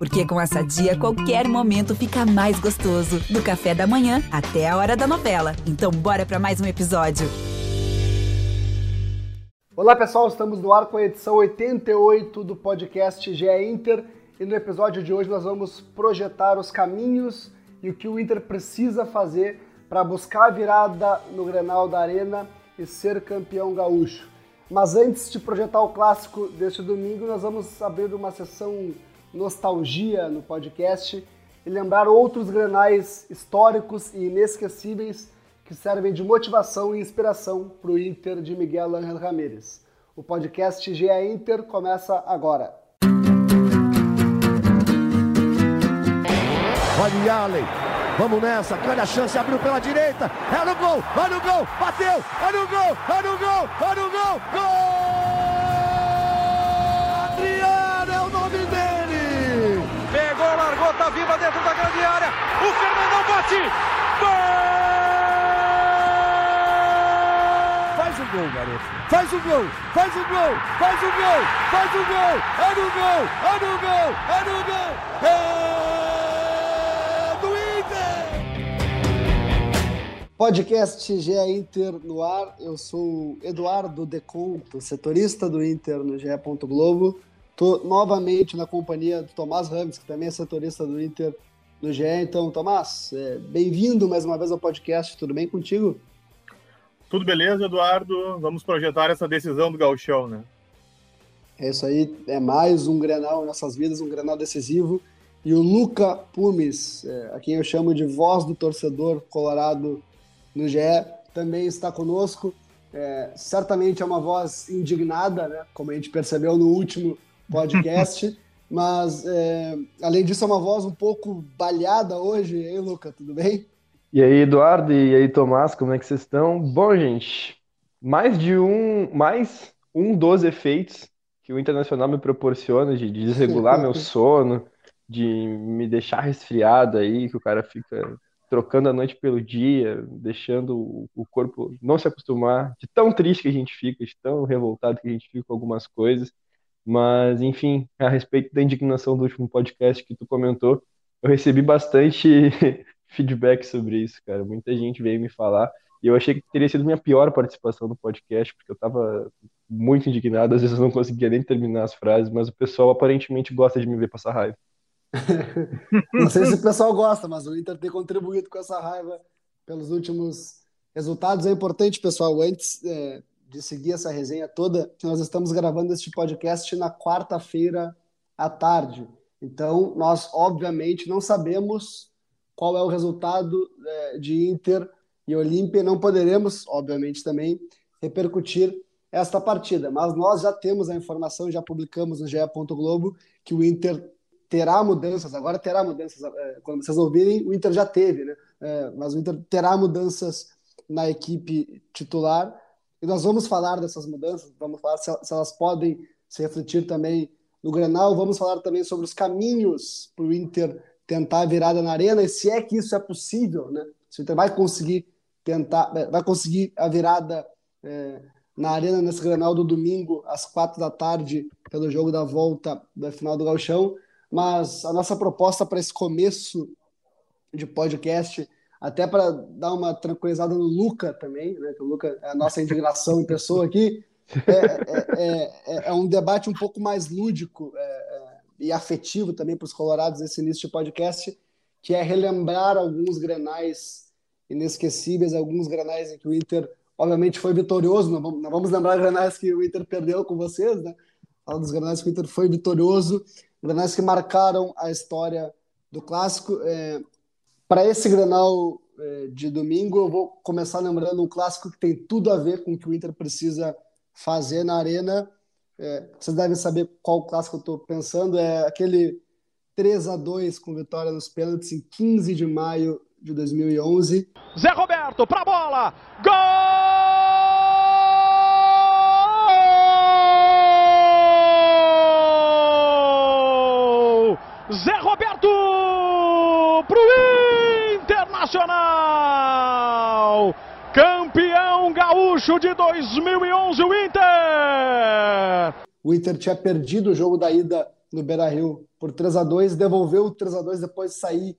Porque 0.00 0.26
com 0.26 0.40
essa 0.40 0.62
dia, 0.64 0.98
qualquer 0.98 1.46
momento 1.46 1.94
fica 1.94 2.24
mais 2.24 2.58
gostoso. 2.58 3.20
Do 3.30 3.42
café 3.42 3.74
da 3.74 3.86
manhã 3.86 4.22
até 4.32 4.66
a 4.66 4.78
hora 4.78 4.96
da 4.96 5.06
novela. 5.06 5.54
Então, 5.66 5.90
bora 5.90 6.24
para 6.24 6.38
mais 6.38 6.58
um 6.58 6.64
episódio. 6.64 7.28
Olá, 9.76 9.94
pessoal. 9.94 10.26
Estamos 10.28 10.58
no 10.58 10.72
ar 10.72 10.86
com 10.86 10.96
a 10.96 11.02
edição 11.02 11.34
88 11.34 12.42
do 12.42 12.56
podcast 12.56 13.34
GE 13.34 13.44
Inter. 13.62 14.02
E 14.40 14.46
no 14.46 14.54
episódio 14.54 15.02
de 15.02 15.12
hoje 15.12 15.28
nós 15.28 15.44
vamos 15.44 15.82
projetar 15.82 16.58
os 16.58 16.70
caminhos 16.70 17.52
e 17.82 17.90
o 17.90 17.94
que 17.94 18.08
o 18.08 18.18
Inter 18.18 18.40
precisa 18.40 19.04
fazer 19.04 19.60
para 19.86 20.02
buscar 20.02 20.46
a 20.46 20.50
virada 20.50 21.20
no 21.36 21.44
Grenal 21.44 21.86
da 21.86 22.00
Arena 22.00 22.48
e 22.78 22.86
ser 22.86 23.20
campeão 23.20 23.74
gaúcho. 23.74 24.30
Mas 24.70 24.96
antes 24.96 25.30
de 25.30 25.38
projetar 25.38 25.82
o 25.82 25.90
clássico 25.90 26.48
deste 26.48 26.80
domingo, 26.80 27.26
nós 27.26 27.42
vamos 27.42 27.82
abrir 27.82 28.14
uma 28.14 28.30
sessão 28.30 28.94
nostalgia 29.32 30.28
no 30.28 30.42
podcast 30.42 31.24
e 31.64 31.70
lembrar 31.70 32.08
outros 32.08 32.50
granais 32.50 33.26
históricos 33.30 34.12
e 34.14 34.24
inesquecíveis 34.24 35.30
que 35.64 35.74
servem 35.74 36.12
de 36.12 36.24
motivação 36.24 36.94
e 36.94 37.00
inspiração 37.00 37.70
para 37.80 37.92
o 37.92 37.98
Inter 37.98 38.40
de 38.42 38.56
Miguel 38.56 38.96
Ángel 38.96 39.18
Ramírez. 39.18 39.80
O 40.16 40.22
podcast 40.22 40.92
GE 40.92 41.08
Inter 41.32 41.62
começa 41.62 42.24
agora. 42.26 42.74
Olha 47.02 47.34
Allen, 47.34 47.64
vamos 48.18 48.42
nessa, 48.42 48.76
grande 48.76 49.00
a 49.00 49.06
chance, 49.06 49.38
abriu 49.38 49.58
pela 49.58 49.78
direita, 49.78 50.30
é 50.52 50.64
no 50.64 50.74
gol, 50.74 51.02
vai 51.14 51.30
no 51.30 51.40
gol, 51.40 51.66
bateu, 51.78 52.06
é 52.06 52.52
no 52.52 52.68
gol, 52.68 52.96
é 53.08 53.22
no 53.22 53.38
gol, 53.38 53.68
é 53.80 53.94
no 53.94 54.10
gol, 54.10 54.40
gol! 54.52 55.19
Viva 61.10 61.36
dentro 61.38 61.60
da 61.64 61.74
grande 61.74 62.04
área. 62.04 62.28
O 62.28 62.72
Fernandão 62.72 63.22
bate. 63.28 63.60
Gol! 64.20 64.60
Faz 67.96 68.18
o 68.18 68.24
gol, 68.32 68.48
garoto. 68.54 68.84
Faz 69.10 69.32
o 69.32 69.40
gol, 69.40 69.64
faz 69.92 70.14
o 70.14 70.24
gol, 70.28 70.54
faz 70.78 71.02
o 71.02 71.10
gol, 71.10 71.42
faz 71.70 71.90
o 71.94 72.04
gol. 72.06 72.36
É 72.60 72.74
no 72.74 72.90
gol, 72.90 73.22
é 73.44 73.54
no 73.60 73.72
gol, 73.78 74.10
é 74.28 74.40
no 74.44 74.56
gol. 74.64 74.90
É 75.22 75.34
do 77.40 77.48
Inter. 77.78 78.22
Podcast 80.36 81.20
GE 81.20 81.32
Inter 81.32 81.92
no 82.04 82.22
ar. 82.22 82.54
Eu 82.60 82.76
sou 82.78 83.36
Eduardo 83.42 84.06
Deconto, 84.06 84.80
setorista 84.80 85.48
do 85.50 85.64
Inter 85.64 85.98
no 85.98 86.18
GE. 86.18 86.28
Globo. 86.62 87.20
Estou 87.60 87.84
novamente 87.84 88.56
na 88.56 88.66
companhia 88.66 89.22
do 89.22 89.28
Tomás 89.34 89.68
Ramos, 89.68 89.98
que 89.98 90.06
também 90.06 90.28
é 90.28 90.30
setorista 90.30 90.86
do 90.86 90.98
Inter 90.98 91.36
no 91.82 91.92
GE. 91.92 92.06
Então, 92.06 92.50
Tomás, 92.50 93.12
é, 93.12 93.36
bem-vindo 93.36 94.08
mais 94.08 94.24
uma 94.24 94.38
vez 94.38 94.50
ao 94.50 94.56
podcast. 94.56 95.14
Tudo 95.18 95.34
bem 95.34 95.46
contigo? 95.46 96.00
Tudo 97.10 97.22
beleza, 97.22 97.66
Eduardo. 97.66 98.38
Vamos 98.40 98.62
projetar 98.62 99.10
essa 99.10 99.28
decisão 99.28 99.70
do 99.70 99.76
Gauchão, 99.76 100.26
né? 100.26 100.42
É 101.58 101.68
isso 101.68 101.84
aí, 101.84 102.16
é 102.26 102.40
mais 102.40 102.88
um 102.88 102.98
Grenal 102.98 103.42
em 103.42 103.46
nossas 103.46 103.76
vidas, 103.76 104.00
um 104.00 104.08
Grenal 104.08 104.38
decisivo. 104.38 104.98
E 105.44 105.52
o 105.52 105.60
Luca 105.60 106.16
Pumes, 106.16 107.04
é, 107.04 107.32
a 107.34 107.40
quem 107.40 107.56
eu 107.56 107.62
chamo 107.62 107.94
de 107.94 108.06
voz 108.06 108.42
do 108.46 108.54
torcedor 108.54 109.20
colorado 109.28 110.02
no 110.54 110.66
GE, 110.66 110.78
também 111.34 111.66
está 111.66 111.92
conosco. 111.92 112.54
É, 112.90 113.32
certamente 113.36 114.02
é 114.02 114.06
uma 114.06 114.18
voz 114.18 114.70
indignada, 114.70 115.46
né? 115.46 115.66
como 115.74 115.90
a 115.90 115.94
gente 115.94 116.08
percebeu 116.08 116.56
no 116.56 116.68
último 116.68 117.18
podcast. 117.50 118.38
Mas, 118.70 119.26
é, 119.26 119.76
além 120.00 120.24
disso, 120.24 120.44
é 120.44 120.46
uma 120.46 120.60
voz 120.60 120.84
um 120.84 120.94
pouco 120.94 121.44
balhada 121.58 122.16
hoje, 122.16 122.56
hein, 122.56 122.78
Luca? 122.78 123.12
Tudo 123.12 123.34
bem? 123.34 123.66
E 124.12 124.22
aí, 124.22 124.42
Eduardo, 124.42 124.92
e 124.92 125.14
aí, 125.14 125.28
Tomás, 125.28 125.74
como 125.74 125.92
é 125.92 125.98
que 125.98 126.06
vocês 126.06 126.20
estão? 126.20 126.60
Bom, 126.60 126.96
gente, 126.96 127.56
mais 128.00 128.38
de 128.38 128.56
um, 128.56 129.12
mais 129.12 129.74
um 129.92 130.16
dos 130.16 130.44
efeitos 130.44 131.08
que 131.42 131.52
o 131.52 131.58
Internacional 131.58 132.08
me 132.08 132.18
proporciona 132.18 132.96
de, 132.96 133.10
de 133.10 133.24
desregular 133.24 133.78
meu 133.82 133.92
sono, 133.92 134.66
de 135.08 135.24
me 135.24 135.88
deixar 135.88 136.20
resfriado 136.20 136.98
aí, 136.98 137.28
que 137.28 137.36
o 137.36 137.40
cara 137.40 137.64
fica 137.64 138.16
trocando 138.48 138.88
a 138.88 138.92
noite 138.92 139.16
pelo 139.16 139.40
dia, 139.40 140.04
deixando 140.08 140.76
o 141.14 141.24
corpo 141.30 141.76
não 141.82 141.98
se 141.98 142.06
acostumar, 142.06 142.74
de 142.80 142.88
tão 142.92 143.12
triste 143.12 143.42
que 143.42 143.48
a 143.48 143.52
gente 143.52 143.74
fica, 143.74 144.04
de 144.04 144.16
tão 144.22 144.44
revoltado 144.44 145.00
que 145.00 145.08
a 145.08 145.10
gente 145.10 145.28
fica 145.28 145.44
com 145.46 145.52
algumas 145.52 145.86
coisas. 145.86 146.32
Mas, 146.84 147.40
enfim, 147.40 147.88
a 147.98 148.08
respeito 148.08 148.52
da 148.54 148.62
indignação 148.62 149.16
do 149.16 149.22
último 149.22 149.48
podcast 149.48 150.04
que 150.04 150.16
tu 150.16 150.26
comentou, 150.26 150.82
eu 151.22 151.30
recebi 151.30 151.62
bastante 151.62 152.28
feedback 153.08 153.64
sobre 153.64 153.98
isso, 153.98 154.20
cara. 154.26 154.44
Muita 154.44 154.74
gente 154.76 155.02
veio 155.02 155.20
me 155.20 155.28
falar. 155.28 155.70
E 156.02 156.06
eu 156.06 156.16
achei 156.16 156.34
que 156.34 156.44
teria 156.52 156.68
sido 156.68 156.84
minha 156.84 156.96
pior 156.96 157.30
participação 157.30 157.86
no 157.86 157.96
podcast, 157.96 158.54
porque 158.54 158.72
eu 158.72 158.76
tava 158.76 159.30
muito 159.68 160.08
indignado, 160.08 160.54
às 160.54 160.62
vezes 160.62 160.76
eu 160.76 160.82
não 160.82 160.90
conseguia 160.90 161.28
nem 161.28 161.42
terminar 161.42 161.84
as 161.84 161.94
frases, 161.94 162.32
mas 162.32 162.48
o 162.48 162.52
pessoal 162.52 162.90
aparentemente 162.90 163.54
gosta 163.54 163.78
de 163.78 163.86
me 163.86 163.96
ver 163.96 164.08
passar 164.08 164.32
raiva. 164.32 164.56
não 166.14 166.30
sei 166.30 166.46
se 166.46 166.54
o 166.54 166.62
pessoal 166.62 166.94
gosta, 166.94 167.28
mas 167.28 167.46
o 167.46 167.56
Inter 167.56 167.76
tem 167.76 167.90
contribuído 167.90 168.48
com 168.48 168.58
essa 168.58 168.80
raiva 168.80 169.20
pelos 169.66 169.90
últimos 169.90 170.60
resultados. 170.94 171.46
É 171.46 171.50
importante, 171.50 172.00
pessoal, 172.00 172.40
antes 172.40 172.82
é, 172.84 173.22
de 173.50 173.60
seguir 173.60 173.92
essa 173.92 174.10
resenha 174.10 174.46
toda, 174.46 174.90
nós 175.02 175.18
estamos 175.18 175.50
gravando 175.50 175.92
este 175.92 176.10
podcast 176.10 176.74
na 176.76 176.88
quarta-feira 176.88 177.96
à 178.38 178.48
tarde. 178.48 179.08
Então, 179.42 179.92
nós, 179.96 180.30
obviamente, 180.32 181.08
não 181.08 181.20
sabemos 181.20 182.12
qual 182.54 182.76
é 182.76 182.82
o 182.82 182.86
resultado 182.86 183.68
é, 183.84 184.18
de 184.18 184.48
Inter 184.48 184.88
e 185.26 185.34
Olímpia. 185.34 185.82
Não 185.82 185.98
poderemos, 185.98 186.64
obviamente, 186.68 187.24
também 187.24 187.60
repercutir 188.00 188.72
esta 189.10 189.40
partida. 189.40 189.90
Mas 189.90 190.14
nós 190.14 190.42
já 190.42 190.52
temos 190.52 190.88
a 190.88 190.94
informação, 190.94 191.50
já 191.50 191.60
publicamos 191.60 192.20
no 192.20 192.28
GE. 192.28 192.38
Globo, 192.68 193.16
que 193.44 193.52
o 193.52 193.64
Inter 193.64 194.12
terá 194.48 194.84
mudanças. 194.84 195.34
Agora 195.34 195.58
terá 195.58 195.82
mudanças. 195.82 196.22
É, 196.22 196.60
quando 196.62 196.84
vocês 196.84 196.96
ouvirem, 196.96 197.44
o 197.48 197.52
Inter 197.52 197.72
já 197.72 197.84
teve, 197.84 198.24
né? 198.24 198.36
É, 198.60 198.90
mas 198.92 199.12
o 199.12 199.18
Inter 199.18 199.42
terá 199.50 199.76
mudanças 199.76 200.50
na 200.88 201.10
equipe 201.10 201.82
titular. 201.92 202.54
E 203.02 203.06
nós 203.06 203.24
vamos 203.24 203.46
falar 203.46 203.80
dessas 203.80 204.06
mudanças, 204.06 204.52
vamos 204.58 204.80
falar 204.80 204.98
se, 204.98 205.10
se 205.22 205.32
elas 205.32 205.52
podem 205.52 206.06
se 206.28 206.42
refletir 206.42 206.86
também 206.86 207.30
no 207.62 207.70
Grenal, 207.70 208.14
vamos 208.16 208.38
falar 208.38 208.60
também 208.60 208.84
sobre 208.84 209.04
os 209.04 209.14
caminhos 209.14 210.12
para 210.14 210.24
o 210.24 210.32
Inter 210.32 210.82
tentar 211.06 211.40
a 211.40 211.46
virada 211.46 211.82
na 211.82 211.92
arena 211.92 212.22
e 212.22 212.28
se 212.28 212.48
é 212.50 212.62
que 212.62 212.76
isso 212.76 212.94
é 212.94 212.98
possível, 212.98 213.70
né? 213.70 213.84
Se 214.08 214.20
o 214.20 214.22
Inter 214.22 214.36
vai 214.36 214.54
conseguir 214.54 215.06
tentar, 215.42 215.92
é, 215.96 216.06
vai 216.06 216.22
conseguir 216.22 216.72
a 216.76 216.88
virada 216.88 217.46
é, 217.82 218.22
na 218.56 218.70
arena 218.70 219.02
nesse 219.02 219.20
Grenal 219.20 219.54
do 219.54 219.64
domingo 219.64 220.22
às 220.26 220.46
quatro 220.46 220.78
da 220.78 220.90
tarde 220.90 221.48
pelo 221.70 221.90
jogo 221.90 222.12
da 222.12 222.24
volta 222.24 222.80
da 222.94 223.10
final 223.10 223.36
do 223.36 223.44
Galchão, 223.44 223.96
mas 224.30 224.84
a 224.84 224.92
nossa 224.92 225.16
proposta 225.16 225.64
para 225.66 225.80
esse 225.80 225.92
começo 225.92 226.68
de 227.52 227.66
podcast 227.66 228.48
até 228.80 229.06
para 229.06 229.30
dar 229.30 229.74
uma 229.74 229.92
tranquilizada 229.92 230.54
no 230.54 230.64
Luca 230.64 231.12
também, 231.12 231.58
né? 231.58 231.74
Que 231.74 231.82
o 231.82 231.86
Luca 231.86 232.18
é 232.22 232.30
a 232.30 232.34
nossa 232.34 232.62
indignação 232.62 233.20
em 233.20 233.26
pessoa 233.26 233.66
aqui. 233.66 234.02
É, 234.46 234.52
é, 234.52 235.06
é, 235.18 235.52
é, 235.66 235.88
é 235.88 235.92
um 235.92 236.06
debate 236.06 236.48
um 236.48 236.52
pouco 236.54 236.80
mais 236.80 237.10
lúdico 237.10 237.72
é, 237.76 238.38
e 238.58 238.72
afetivo 238.72 239.32
também 239.32 239.56
para 239.56 239.66
os 239.66 239.72
colorados 239.72 240.20
nesse 240.20 240.40
início 240.40 240.66
de 240.66 240.72
podcast, 240.72 241.36
que 241.82 241.94
é 241.94 242.02
relembrar 242.02 242.76
alguns 242.76 243.18
grenais 243.18 244.10
inesquecíveis, 244.48 245.34
alguns 245.34 245.68
grenais 245.68 246.12
em 246.12 246.18
que 246.18 246.28
o 246.28 246.34
Inter, 246.34 246.70
obviamente, 246.96 247.38
foi 247.38 247.52
vitorioso. 247.52 248.10
Não 248.10 248.22
vamos, 248.22 248.42
não 248.42 248.50
vamos 248.50 248.70
lembrar 248.70 248.96
grenais 248.96 249.36
que 249.36 249.52
o 249.52 249.62
Inter 249.62 249.84
perdeu 249.84 250.24
com 250.24 250.36
vocês, 250.36 250.82
né? 250.82 250.94
Fala 251.44 251.60
dos 251.60 251.70
grenais 251.70 252.02
que 252.02 252.08
o 252.08 252.12
Inter 252.12 252.26
foi 252.26 252.48
vitorioso, 252.48 253.24
grenais 253.62 253.94
que 253.94 254.00
marcaram 254.00 254.72
a 254.76 254.90
história 254.90 255.52
do 255.90 256.00
clássico. 256.00 256.60
É, 256.62 257.00
para 257.70 257.86
esse 257.86 258.08
Grenal 258.08 258.82
é, 258.98 259.28
de 259.28 259.48
domingo, 259.48 259.98
eu 259.98 260.08
vou 260.08 260.26
começar 260.42 260.80
lembrando 260.80 261.22
um 261.22 261.28
clássico 261.28 261.70
que 261.70 261.78
tem 261.78 261.94
tudo 261.94 262.32
a 262.32 262.36
ver 262.36 262.64
com 262.64 262.72
o 262.72 262.76
que 262.76 262.88
o 262.88 262.92
Inter 262.92 263.12
precisa 263.12 263.76
fazer 264.12 264.64
na 264.64 264.76
arena. 264.76 265.30
É, 265.78 266.10
vocês 266.18 266.36
devem 266.36 266.56
saber 266.56 266.90
qual 267.00 267.28
clássico 267.28 267.54
eu 267.54 267.60
estou 267.60 267.78
pensando. 267.78 268.36
É 268.36 268.66
aquele 268.66 269.22
3 269.76 270.08
a 270.08 270.16
2 270.16 270.58
com 270.58 270.74
vitória 270.74 271.12
nos 271.12 271.28
pênaltis 271.28 271.70
em 271.70 271.80
15 271.80 272.34
de 272.34 272.44
maio 272.44 273.00
de 273.22 273.32
2011. 273.32 274.28
Zé 274.58 274.70
Roberto 274.70 275.24
para 275.24 275.42
a 275.42 275.44
bola! 275.44 275.94
Gol! 276.24 276.80
Zé 284.84 284.98
Roberto 284.98 285.48
pro 286.88 287.09
Internacional! 288.50 290.52
Campeão 290.92 291.92
gaúcho 291.92 292.58
de 292.58 292.74
2011, 292.74 293.80
o 293.80 293.94
Inter! 293.94 294.22
O 296.02 296.12
Inter 296.12 296.36
tinha 296.36 296.56
perdido 296.56 297.10
o 297.10 297.14
jogo 297.14 297.36
da 297.36 297.48
ida 297.48 297.88
no 298.12 298.24
Beira-Rio 298.24 298.88
por 298.98 299.12
3 299.12 299.36
a 299.36 299.44
2 299.44 299.76
devolveu 299.76 300.24
o 300.24 300.32
3 300.32 300.56
a 300.56 300.62
2 300.62 300.80
depois 300.80 301.12
de 301.12 301.18
sair 301.18 301.56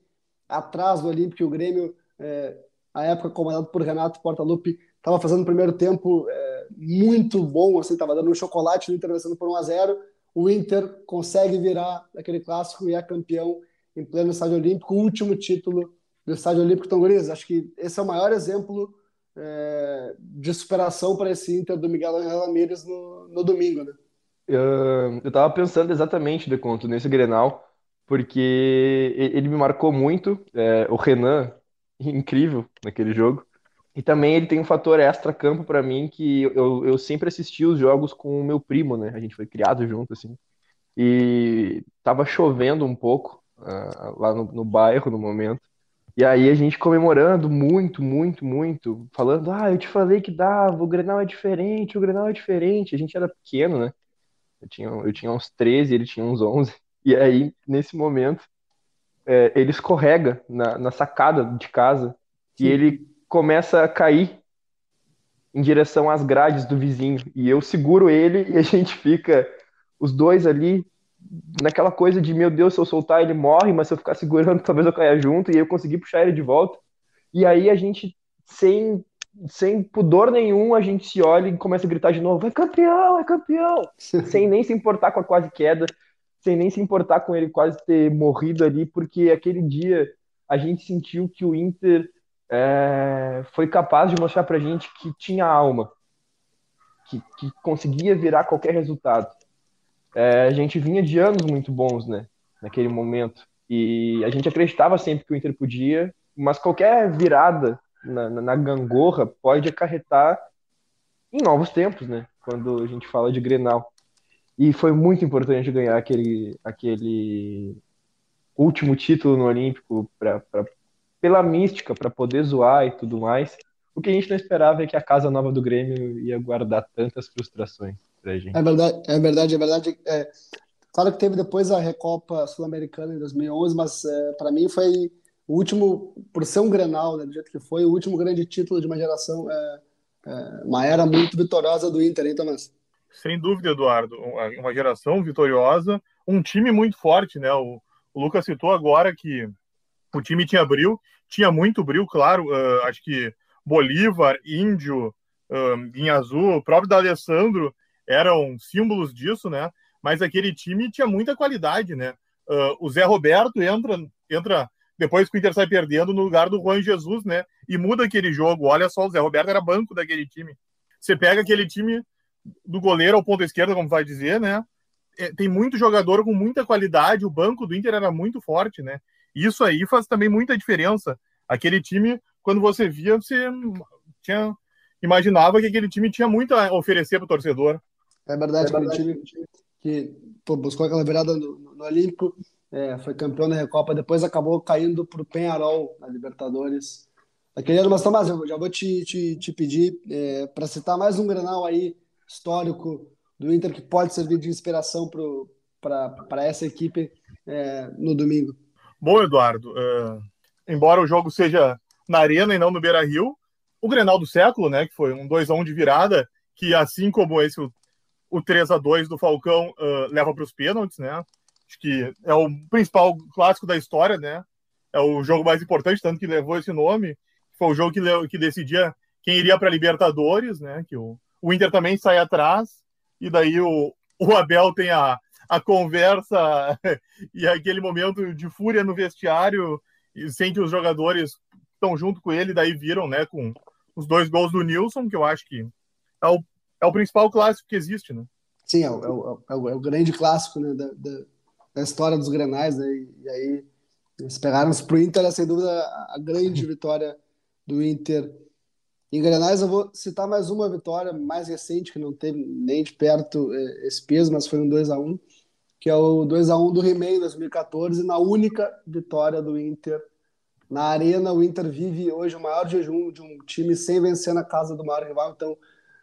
atrás 0.50 1.00
do 1.00 1.08
Olímpico. 1.08 1.46
O 1.46 1.50
Grêmio, 1.50 1.96
é, 2.20 2.58
época 2.94 3.30
comandado 3.30 3.68
por 3.68 3.82
Renato 3.82 4.22
Portaluppi, 4.22 4.78
estava 4.98 5.18
fazendo 5.18 5.44
o 5.44 5.46
primeiro 5.46 5.72
tempo 5.72 6.28
é, 6.30 6.68
muito 6.78 7.42
bom, 7.42 7.80
assim, 7.80 7.94
estava 7.94 8.14
dando 8.14 8.30
um 8.30 8.36
chocolate 8.36 8.92
no 8.92 8.98
Inter, 8.98 9.14
vencendo 9.14 9.38
por 9.38 9.48
1 9.48 9.56
a 9.56 9.64
0 9.64 9.98
O 10.36 10.50
Inter 10.50 10.90
consegue 11.06 11.58
virar 11.58 12.06
aquele 12.18 12.42
clássico 12.42 12.90
e 12.90 12.96
é 12.96 13.02
campeão 13.02 13.62
em 13.96 14.04
pleno 14.04 14.32
estádio 14.32 14.58
olímpico, 14.58 14.94
o 14.94 14.98
último 14.98 15.38
título 15.38 15.90
do 16.26 16.34
estádio 16.34 16.64
olímpico. 16.64 16.98
Guriz, 16.98 17.30
acho 17.30 17.46
que 17.48 17.72
esse 17.78 18.00
é 18.00 18.04
o 18.04 18.08
maior 18.08 18.32
exemplo 18.32 18.94
é, 19.36 20.16
de 20.20 20.54
superação 20.54 21.16
para 21.16 21.32
esse 21.32 21.58
Inter 21.60 21.78
do 21.78 21.90
Miguel 21.90 22.18
Angel 22.18 22.40
Ramírez 22.40 22.86
no, 22.86 23.28
no 23.30 23.44
domingo, 23.44 23.84
né? 23.84 23.94
Eu, 24.48 25.22
eu 25.24 25.32
tava 25.32 25.54
pensando 25.54 25.92
exatamente, 25.92 26.50
de 26.50 26.58
conto 26.58 26.88
nesse 26.88 27.08
Grenal, 27.08 27.68
porque 28.06 29.16
ele 29.18 29.48
me 29.48 29.56
marcou 29.56 29.92
muito, 29.92 30.38
é, 30.54 30.86
o 30.90 30.96
Renan, 30.96 31.54
incrível 32.00 32.66
naquele 32.84 33.14
jogo, 33.14 33.46
e 33.96 34.02
também 34.02 34.36
ele 34.36 34.48
tem 34.48 34.60
um 34.60 34.66
fator 34.66 35.00
extra-campo 35.00 35.64
para 35.64 35.82
mim, 35.82 36.10
que 36.10 36.44
eu, 36.44 36.86
eu 36.86 36.98
sempre 36.98 37.30
assisti 37.30 37.66
os 37.66 37.80
jogos 37.80 38.14
com 38.14 38.42
o 38.42 38.44
meu 38.44 38.60
primo, 38.60 38.98
né? 38.98 39.12
A 39.14 39.20
gente 39.20 39.36
foi 39.36 39.46
criado 39.46 39.88
junto, 39.88 40.14
assim, 40.14 40.38
e 40.98 41.84
tava 42.04 42.26
chovendo 42.26 42.86
um 42.86 42.96
pouco 42.96 43.42
uh, 43.60 44.20
lá 44.20 44.34
no, 44.34 44.46
no 44.52 44.66
bairro 44.66 45.10
no 45.12 45.18
momento, 45.18 45.62
e 46.16 46.26
aí 46.26 46.50
a 46.50 46.54
gente 46.54 46.78
comemorando 46.78 47.50
muito, 47.50 48.04
muito, 48.04 48.44
muito, 48.44 49.08
falando, 49.14 49.52
ah, 49.52 49.72
eu 49.72 49.78
te 49.78 49.88
falei 49.88 50.20
que 50.20 50.32
dava, 50.32 50.84
o 50.84 50.88
Grenal 50.88 51.22
é 51.22 51.26
diferente, 51.26 51.98
o 51.98 52.02
Grenal 52.02 52.28
é 52.28 52.34
diferente. 52.34 52.94
A 52.94 52.98
gente 52.98 53.16
era 53.16 53.30
pequeno, 53.30 53.80
né? 53.80 53.94
Eu 54.62 54.68
tinha, 54.68 54.88
eu 54.90 55.14
tinha 55.14 55.32
uns 55.32 55.50
13, 55.50 55.96
ele 55.96 56.06
tinha 56.06 56.26
uns 56.26 56.42
11. 56.42 56.74
E 57.06 57.16
aí, 57.16 57.54
nesse 57.68 57.96
momento, 57.96 58.44
é, 59.26 59.52
ele 59.56 59.72
escorrega 59.72 60.44
na, 60.50 60.78
na 60.78 60.92
sacada 60.92 61.46
de 61.58 61.70
casa 61.70 62.16
Sim. 62.58 62.66
e 62.66 62.68
ele 62.68 63.08
começa 63.28 63.84
a 63.84 63.88
cair 63.88 64.40
em 65.54 65.62
direção 65.62 66.10
às 66.10 66.24
grades 66.24 66.66
do 66.66 66.78
vizinho. 66.78 67.20
E 67.36 67.50
eu 67.50 67.62
seguro 67.62 68.10
ele 68.10 68.52
e 68.52 68.58
a 68.58 68.62
gente 68.62 68.94
fica, 68.96 69.48
os 70.00 70.12
dois 70.12 70.46
ali, 70.46 70.86
naquela 71.62 71.92
coisa 71.92 72.22
de, 72.22 72.34
meu 72.34 72.50
Deus, 72.50 72.74
se 72.74 72.80
eu 72.80 72.86
soltar 72.86 73.22
ele 73.22 73.34
morre, 73.34 73.72
mas 73.72 73.88
se 73.88 73.94
eu 73.94 73.98
ficar 73.98 74.16
segurando, 74.16 74.62
talvez 74.62 74.86
eu 74.86 74.94
caia 74.94 75.20
junto, 75.22 75.52
e 75.52 75.58
eu 75.58 75.68
consegui 75.68 75.98
puxar 75.98 76.22
ele 76.22 76.32
de 76.32 76.42
volta. 76.42 76.78
E 77.34 77.46
aí 77.46 77.70
a 77.70 77.76
gente, 77.76 78.16
sem, 78.46 79.04
sem 79.48 79.82
pudor 79.82 80.32
nenhum, 80.32 80.76
a 80.76 80.82
gente 80.82 81.08
se 81.08 81.22
olha 81.22 81.48
e 81.48 81.58
começa 81.58 81.86
a 81.86 81.90
gritar 81.90 82.12
de 82.12 82.22
novo, 82.22 82.46
é 82.48 82.52
campeão, 82.52 83.20
é 83.20 83.24
campeão! 83.24 83.82
sem 83.98 84.48
nem 84.48 84.64
se 84.64 84.74
importar 84.74 85.12
com 85.12 85.20
a 85.20 85.24
quase 85.24 85.50
queda, 85.52 85.86
sem 86.42 86.56
nem 86.56 86.70
se 86.70 86.82
importar 86.82 87.22
com 87.22 87.36
ele 87.36 87.50
quase 87.50 87.78
ter 87.86 88.12
morrido 88.14 88.66
ali, 88.66 88.86
porque 88.86 89.30
aquele 89.30 89.62
dia 89.62 90.10
a 90.50 90.58
gente 90.58 90.86
sentiu 90.86 91.30
que 91.30 91.46
o 91.46 91.56
Inter 91.56 92.10
é, 92.50 93.44
foi 93.54 93.68
capaz 93.68 94.10
de 94.10 94.20
mostrar 94.20 94.44
pra 94.44 94.60
gente 94.60 94.90
que 94.96 95.14
tinha 95.18 95.46
alma, 95.46 95.90
que, 97.10 97.22
que 97.38 97.52
conseguia 97.64 98.16
virar 98.16 98.44
qualquer 98.44 98.74
resultado 98.74 99.30
é, 100.16 100.44
a 100.44 100.52
gente 100.52 100.80
vinha 100.80 101.02
de 101.02 101.20
anos 101.20 101.44
muito 101.44 101.72
bons, 101.72 102.08
né? 102.08 102.28
Naquele 102.62 102.88
momento. 102.88 103.46
E 103.70 104.24
a 104.26 104.30
gente 104.30 104.48
acreditava 104.48 104.98
sempre 104.98 105.26
que 105.26 105.34
o 105.34 105.36
Inter 105.36 105.56
podia, 105.56 106.14
mas 106.36 106.60
qualquer 106.60 107.10
virada 107.12 107.80
na, 108.04 108.30
na, 108.30 108.42
na 108.42 108.56
gangorra 108.56 109.26
pode 109.26 109.70
acarretar 109.70 110.40
em 111.32 111.42
novos 111.42 111.70
tempos, 111.70 112.08
né? 112.08 112.28
Quando 112.44 112.84
a 112.84 112.88
gente 112.88 113.08
fala 113.08 113.32
de 113.32 113.40
Grenal. 113.40 113.92
E 114.58 114.74
foi 114.74 114.92
muito 114.92 115.24
importante 115.24 115.72
ganhar 115.72 115.98
aquele, 115.98 116.60
aquele 116.64 117.78
último 118.56 118.96
título 118.96 119.38
no 119.38 119.46
Olímpico 119.46 120.12
pra, 120.20 120.40
pra 120.40 120.66
pela 121.22 121.44
mística, 121.44 121.94
para 121.94 122.10
poder 122.10 122.44
zoar 122.44 122.88
e 122.88 122.92
tudo 122.92 123.20
mais. 123.20 123.56
O 123.94 124.02
que 124.02 124.10
a 124.10 124.14
gente 124.14 124.28
não 124.28 124.36
esperava 124.36 124.84
é 124.84 124.88
que 124.88 124.98
a 124.98 125.02
casa 125.02 125.30
nova 125.30 125.52
do 125.52 125.62
Grêmio 125.62 126.20
ia 126.20 126.40
guardar 126.40 126.88
tantas 126.96 127.28
frustrações 127.28 127.96
pra 128.22 128.38
gente. 128.38 128.56
É 128.56 128.62
verdade, 128.62 129.02
é 129.08 129.20
verdade, 129.20 129.56
é 129.56 129.58
verdade. 129.58 130.00
É, 130.06 130.32
claro 130.94 131.12
que 131.12 131.20
teve 131.20 131.36
depois 131.36 131.72
a 131.72 131.80
Recopa 131.80 132.46
Sul-Americana 132.48 133.14
em 133.14 133.20
2011, 133.20 133.76
mas 133.76 134.06
é, 134.06 134.34
para 134.34 134.52
mim 134.52 134.70
foi 134.70 135.12
o 135.48 135.56
último, 135.56 136.14
por 136.32 136.46
ser 136.46 136.60
um 136.60 136.70
Grenal, 136.70 137.18
né, 137.18 137.26
do 137.26 137.34
jeito 137.34 137.52
que 137.52 137.60
foi, 137.60 137.84
o 137.84 137.90
último 137.90 138.18
grande 138.18 138.46
título 138.46 138.80
de 138.80 138.88
uma 138.88 138.98
geração, 138.98 139.50
é, 139.52 139.80
é, 140.28 140.62
uma 140.64 140.86
era 140.86 141.06
muito 141.06 141.36
vitoriosa 141.36 141.92
do 141.92 142.02
Inter, 142.02 142.26
hein, 142.26 142.36
Tomás? 142.36 142.74
Sem 143.12 143.38
dúvida, 143.40 143.72
Eduardo. 143.72 144.16
Uma 144.58 144.74
geração 144.74 145.22
vitoriosa, 145.22 146.02
um 146.26 146.42
time 146.42 146.72
muito 146.72 146.98
forte, 146.98 147.40
né? 147.40 147.52
O, 147.52 147.82
o 148.14 148.22
Lucas 148.22 148.46
citou 148.46 148.72
agora 148.72 149.14
que 149.14 149.50
o 150.16 150.22
time 150.22 150.46
tinha 150.46 150.66
bril, 150.66 151.00
tinha 151.28 151.52
muito 151.52 151.84
bril, 151.84 152.06
claro. 152.08 152.46
Uh, 152.46 152.84
acho 152.84 153.04
que 153.04 153.34
Bolívar, 153.66 154.38
Índio, 154.46 155.14
uh, 155.50 155.92
em 155.94 156.10
azul, 156.10 156.56
o 156.56 156.64
próprio 156.64 156.88
D'Alessandro 156.88 157.76
eram 158.12 158.58
símbolos 158.60 159.14
disso, 159.14 159.50
né? 159.50 159.70
Mas 160.02 160.22
aquele 160.22 160.54
time 160.54 160.92
tinha 160.92 161.08
muita 161.08 161.36
qualidade, 161.36 161.96
né? 161.96 162.14
Uh, 162.48 162.76
o 162.80 162.90
Zé 162.90 163.04
Roberto 163.04 163.62
entra, 163.62 163.98
entra 164.30 164.70
depois 164.98 165.30
que 165.30 165.38
o 165.38 165.40
Inter 165.40 165.54
sai 165.54 165.68
perdendo 165.68 166.14
no 166.14 166.22
lugar 166.22 166.50
do 166.50 166.62
Juan 166.62 166.82
Jesus, 166.82 167.24
né? 167.24 167.44
E 167.68 167.78
muda 167.78 168.04
aquele 168.04 168.32
jogo. 168.34 168.66
Olha 168.66 168.90
só, 168.90 169.06
o 169.06 169.10
Zé 169.10 169.20
Roberto 169.20 169.50
era 169.50 169.62
banco 169.62 169.96
daquele 169.96 170.28
time. 170.28 170.56
Você 171.00 171.16
pega 171.16 171.42
aquele 171.42 171.66
time 171.66 172.04
do 172.66 172.80
goleiro 172.80 173.18
ao 173.18 173.24
ponto 173.24 173.44
esquerdo, 173.44 173.74
como 173.74 173.90
vai 173.90 174.04
dizer, 174.04 174.40
né? 174.40 174.64
É, 175.18 175.34
tem 175.34 175.48
muito 175.48 175.78
jogador 175.78 176.24
com 176.24 176.34
muita 176.34 176.66
qualidade. 176.66 177.26
O 177.26 177.30
banco 177.30 177.66
do 177.66 177.76
Inter 177.76 177.94
era 177.94 178.12
muito 178.12 178.42
forte, 178.42 178.82
né? 178.82 179.00
Isso 179.34 179.64
aí 179.64 179.86
faz 179.88 180.06
também 180.06 180.30
muita 180.30 180.58
diferença. 180.58 181.20
Aquele 181.48 181.82
time, 181.82 182.20
quando 182.42 182.62
você 182.62 182.88
via, 182.88 183.16
você 183.16 183.50
tinha, 184.22 184.56
imaginava 185.02 185.60
que 185.60 185.68
aquele 185.68 185.90
time 185.90 186.12
tinha 186.12 186.28
muito 186.28 186.54
a 186.54 186.72
oferecer 186.74 187.18
para 187.18 187.26
o 187.26 187.28
torcedor. 187.28 187.82
É 188.28 188.38
verdade, 188.38 188.70
é 188.70 188.72
verdade. 188.72 189.02
aquele 189.02 189.22
time 189.24 189.46
que 189.80 190.16
pô, 190.46 190.56
buscou 190.56 190.86
aquela 190.86 191.04
virada 191.04 191.36
no, 191.36 191.60
no 191.76 191.84
Olímpico, 191.84 192.36
é, 192.72 192.98
foi 193.00 193.14
campeão 193.14 193.50
da 193.50 193.56
Recopa, 193.56 193.94
depois 193.94 194.24
acabou 194.24 194.62
caindo 194.62 195.06
para 195.06 195.22
o 195.22 195.26
Penharol 195.26 195.96
na 196.00 196.08
Libertadores. 196.08 197.10
Aquele 197.56 197.80
ano, 197.80 197.90
mas 197.90 198.02
Tomás, 198.02 198.30
eu 198.30 198.48
já 198.48 198.56
vou 198.56 198.70
te, 198.70 199.04
te, 199.04 199.36
te 199.36 199.52
pedir 199.52 200.00
é, 200.10 200.48
para 200.48 200.68
citar 200.68 200.98
mais 200.98 201.20
um 201.20 201.28
Grenal 201.28 201.66
aí 201.66 201.98
histórico 202.28 203.12
do 203.38 203.54
Inter 203.54 203.74
que 203.74 203.82
pode 203.82 204.14
servir 204.14 204.38
de 204.38 204.48
inspiração 204.48 205.10
para 205.10 206.46
essa 206.46 206.66
equipe 206.66 207.12
é, 207.46 207.90
no 207.98 208.16
domingo. 208.16 208.56
Bom, 209.00 209.22
Eduardo, 209.22 209.72
uh, 209.72 210.22
embora 210.68 211.02
o 211.02 211.08
jogo 211.08 211.32
seja 211.32 211.78
na 212.08 212.20
Arena 212.20 212.54
e 212.54 212.60
não 212.60 212.72
no 212.72 212.80
Beira 212.80 213.04
Rio, 213.04 213.36
o 213.82 213.90
Grenal 213.90 214.20
do 214.20 214.28
século, 214.28 214.70
né, 214.70 214.88
que 214.88 214.94
foi 214.94 215.12
um 215.12 215.28
2x1 215.28 215.66
de 215.66 215.74
virada, 215.74 216.30
que 216.56 216.76
assim 216.76 217.10
como 217.10 217.42
esse 217.42 217.60
o 217.60 217.74
3 218.40 218.70
a 218.70 218.78
2 218.78 219.10
do 219.10 219.18
Falcão 219.18 219.74
uh, 219.80 220.08
leva 220.12 220.34
para 220.34 220.44
os 220.44 220.54
pênaltis, 220.54 221.00
né? 221.00 221.10
Acho 221.10 221.80
que 221.80 222.14
é 222.24 222.34
o 222.34 222.48
principal 222.70 223.18
clássico 223.34 223.66
da 223.66 223.76
história, 223.76 224.18
né? 224.18 224.44
É 224.94 225.00
o 225.00 225.24
jogo 225.24 225.44
mais 225.44 225.62
importante, 225.62 226.02
tanto 226.02 226.20
que 226.20 226.28
levou 226.28 226.58
esse 226.58 226.72
nome. 226.72 227.18
Foi 227.58 227.70
o 227.70 227.74
jogo 227.74 227.92
que, 227.92 228.28
que 228.28 228.38
decidia 228.38 228.96
quem 229.24 229.38
iria 229.38 229.58
para 229.58 229.68
a 229.68 229.72
Libertadores, 229.72 230.60
né? 230.60 230.84
Que 230.88 230.96
o, 230.96 231.18
o 231.42 231.52
Inter 231.52 231.72
também 231.72 231.98
sai 231.98 232.18
atrás, 232.20 232.84
e 233.20 233.30
daí 233.30 233.60
o, 233.60 233.94
o 234.20 234.36
Abel 234.36 234.74
tem 234.74 234.92
a, 234.92 235.18
a 235.50 235.60
conversa 235.60 236.80
e 237.34 237.48
aquele 237.48 237.82
momento 237.82 238.34
de 238.34 238.50
fúria 238.50 238.84
no 238.84 238.94
vestiário, 238.94 239.82
e 240.16 240.30
sente 240.30 240.60
os 240.60 240.70
jogadores 240.70 241.32
estão 241.74 241.98
junto 241.98 242.22
com 242.22 242.32
ele, 242.32 242.54
daí 242.54 242.74
viram, 242.76 243.08
né, 243.08 243.26
com 243.26 243.54
os 243.96 244.06
dois 244.06 244.30
gols 244.30 244.52
do 244.52 244.62
Nilson, 244.62 245.10
que 245.10 245.16
eu 245.16 245.24
acho 245.24 245.46
que 245.46 245.66
é 246.24 246.28
o 246.28 246.44
é 246.82 246.86
o 246.86 246.92
principal 246.92 247.30
clássico 247.30 247.70
que 247.70 247.76
existe, 247.76 248.12
né? 248.12 248.26
Sim, 248.66 248.84
é 248.84 248.92
o, 248.92 249.04
é 249.04 249.10
o, 249.10 249.44
é 249.50 249.56
o 249.56 249.70
é 249.70 249.80
grande 249.80 250.12
clássico 250.12 250.60
né, 250.60 250.74
da, 250.74 250.88
da, 250.88 251.26
da, 251.76 251.82
história 251.82 252.18
dos 252.18 252.30
Grenais, 252.30 252.78
né? 252.78 252.88
E, 252.88 253.16
e 253.24 253.30
aí 253.30 253.66
eles 254.20 254.38
pegaram-se 254.38 254.84
pro 254.84 255.00
Inter, 255.00 255.26
é 255.26 255.32
sem 255.32 255.46
dúvida 255.46 255.70
a 256.10 256.18
grande 256.20 256.66
vitória 256.66 257.18
do 257.68 257.82
Inter. 257.84 258.34
Em 259.12 259.22
Grenais 259.22 259.62
eu 259.62 259.68
vou 259.68 259.92
citar 259.94 260.28
mais 260.28 260.50
uma 260.50 260.70
vitória 260.70 261.12
mais 261.12 261.48
recente, 261.48 261.92
que 261.92 262.00
não 262.00 262.14
teve 262.14 262.44
nem 262.44 262.84
de 262.84 262.94
perto 262.94 263.54
é, 263.54 263.88
esse 263.88 264.02
peso, 264.02 264.32
mas 264.32 264.48
foi 264.48 264.60
um 264.60 264.70
2 264.70 264.90
a 264.90 264.98
1 264.98 265.20
que 265.82 265.90
é 265.90 265.96
o 265.96 266.26
2 266.26 266.52
a 266.52 266.58
1 266.58 266.74
do 266.74 266.86
He-Man 266.86 267.20
2014, 267.20 268.06
na 268.06 268.20
única 268.20 268.72
vitória 268.86 269.42
do 269.42 269.60
Inter 269.60 270.00
na 270.70 270.84
Arena. 270.84 271.34
O 271.34 271.44
Inter 271.44 271.68
vive 271.68 272.12
hoje 272.12 272.36
o 272.36 272.40
maior 272.40 272.70
jejum 272.70 273.12
de 273.12 273.20
um 273.20 273.40
time 273.40 273.76
sem 273.76 274.00
vencer 274.00 274.32
na 274.32 274.44
casa 274.44 274.76
do 274.76 274.86
maior 274.86 275.04
rival, 275.04 275.34
então 275.36 275.58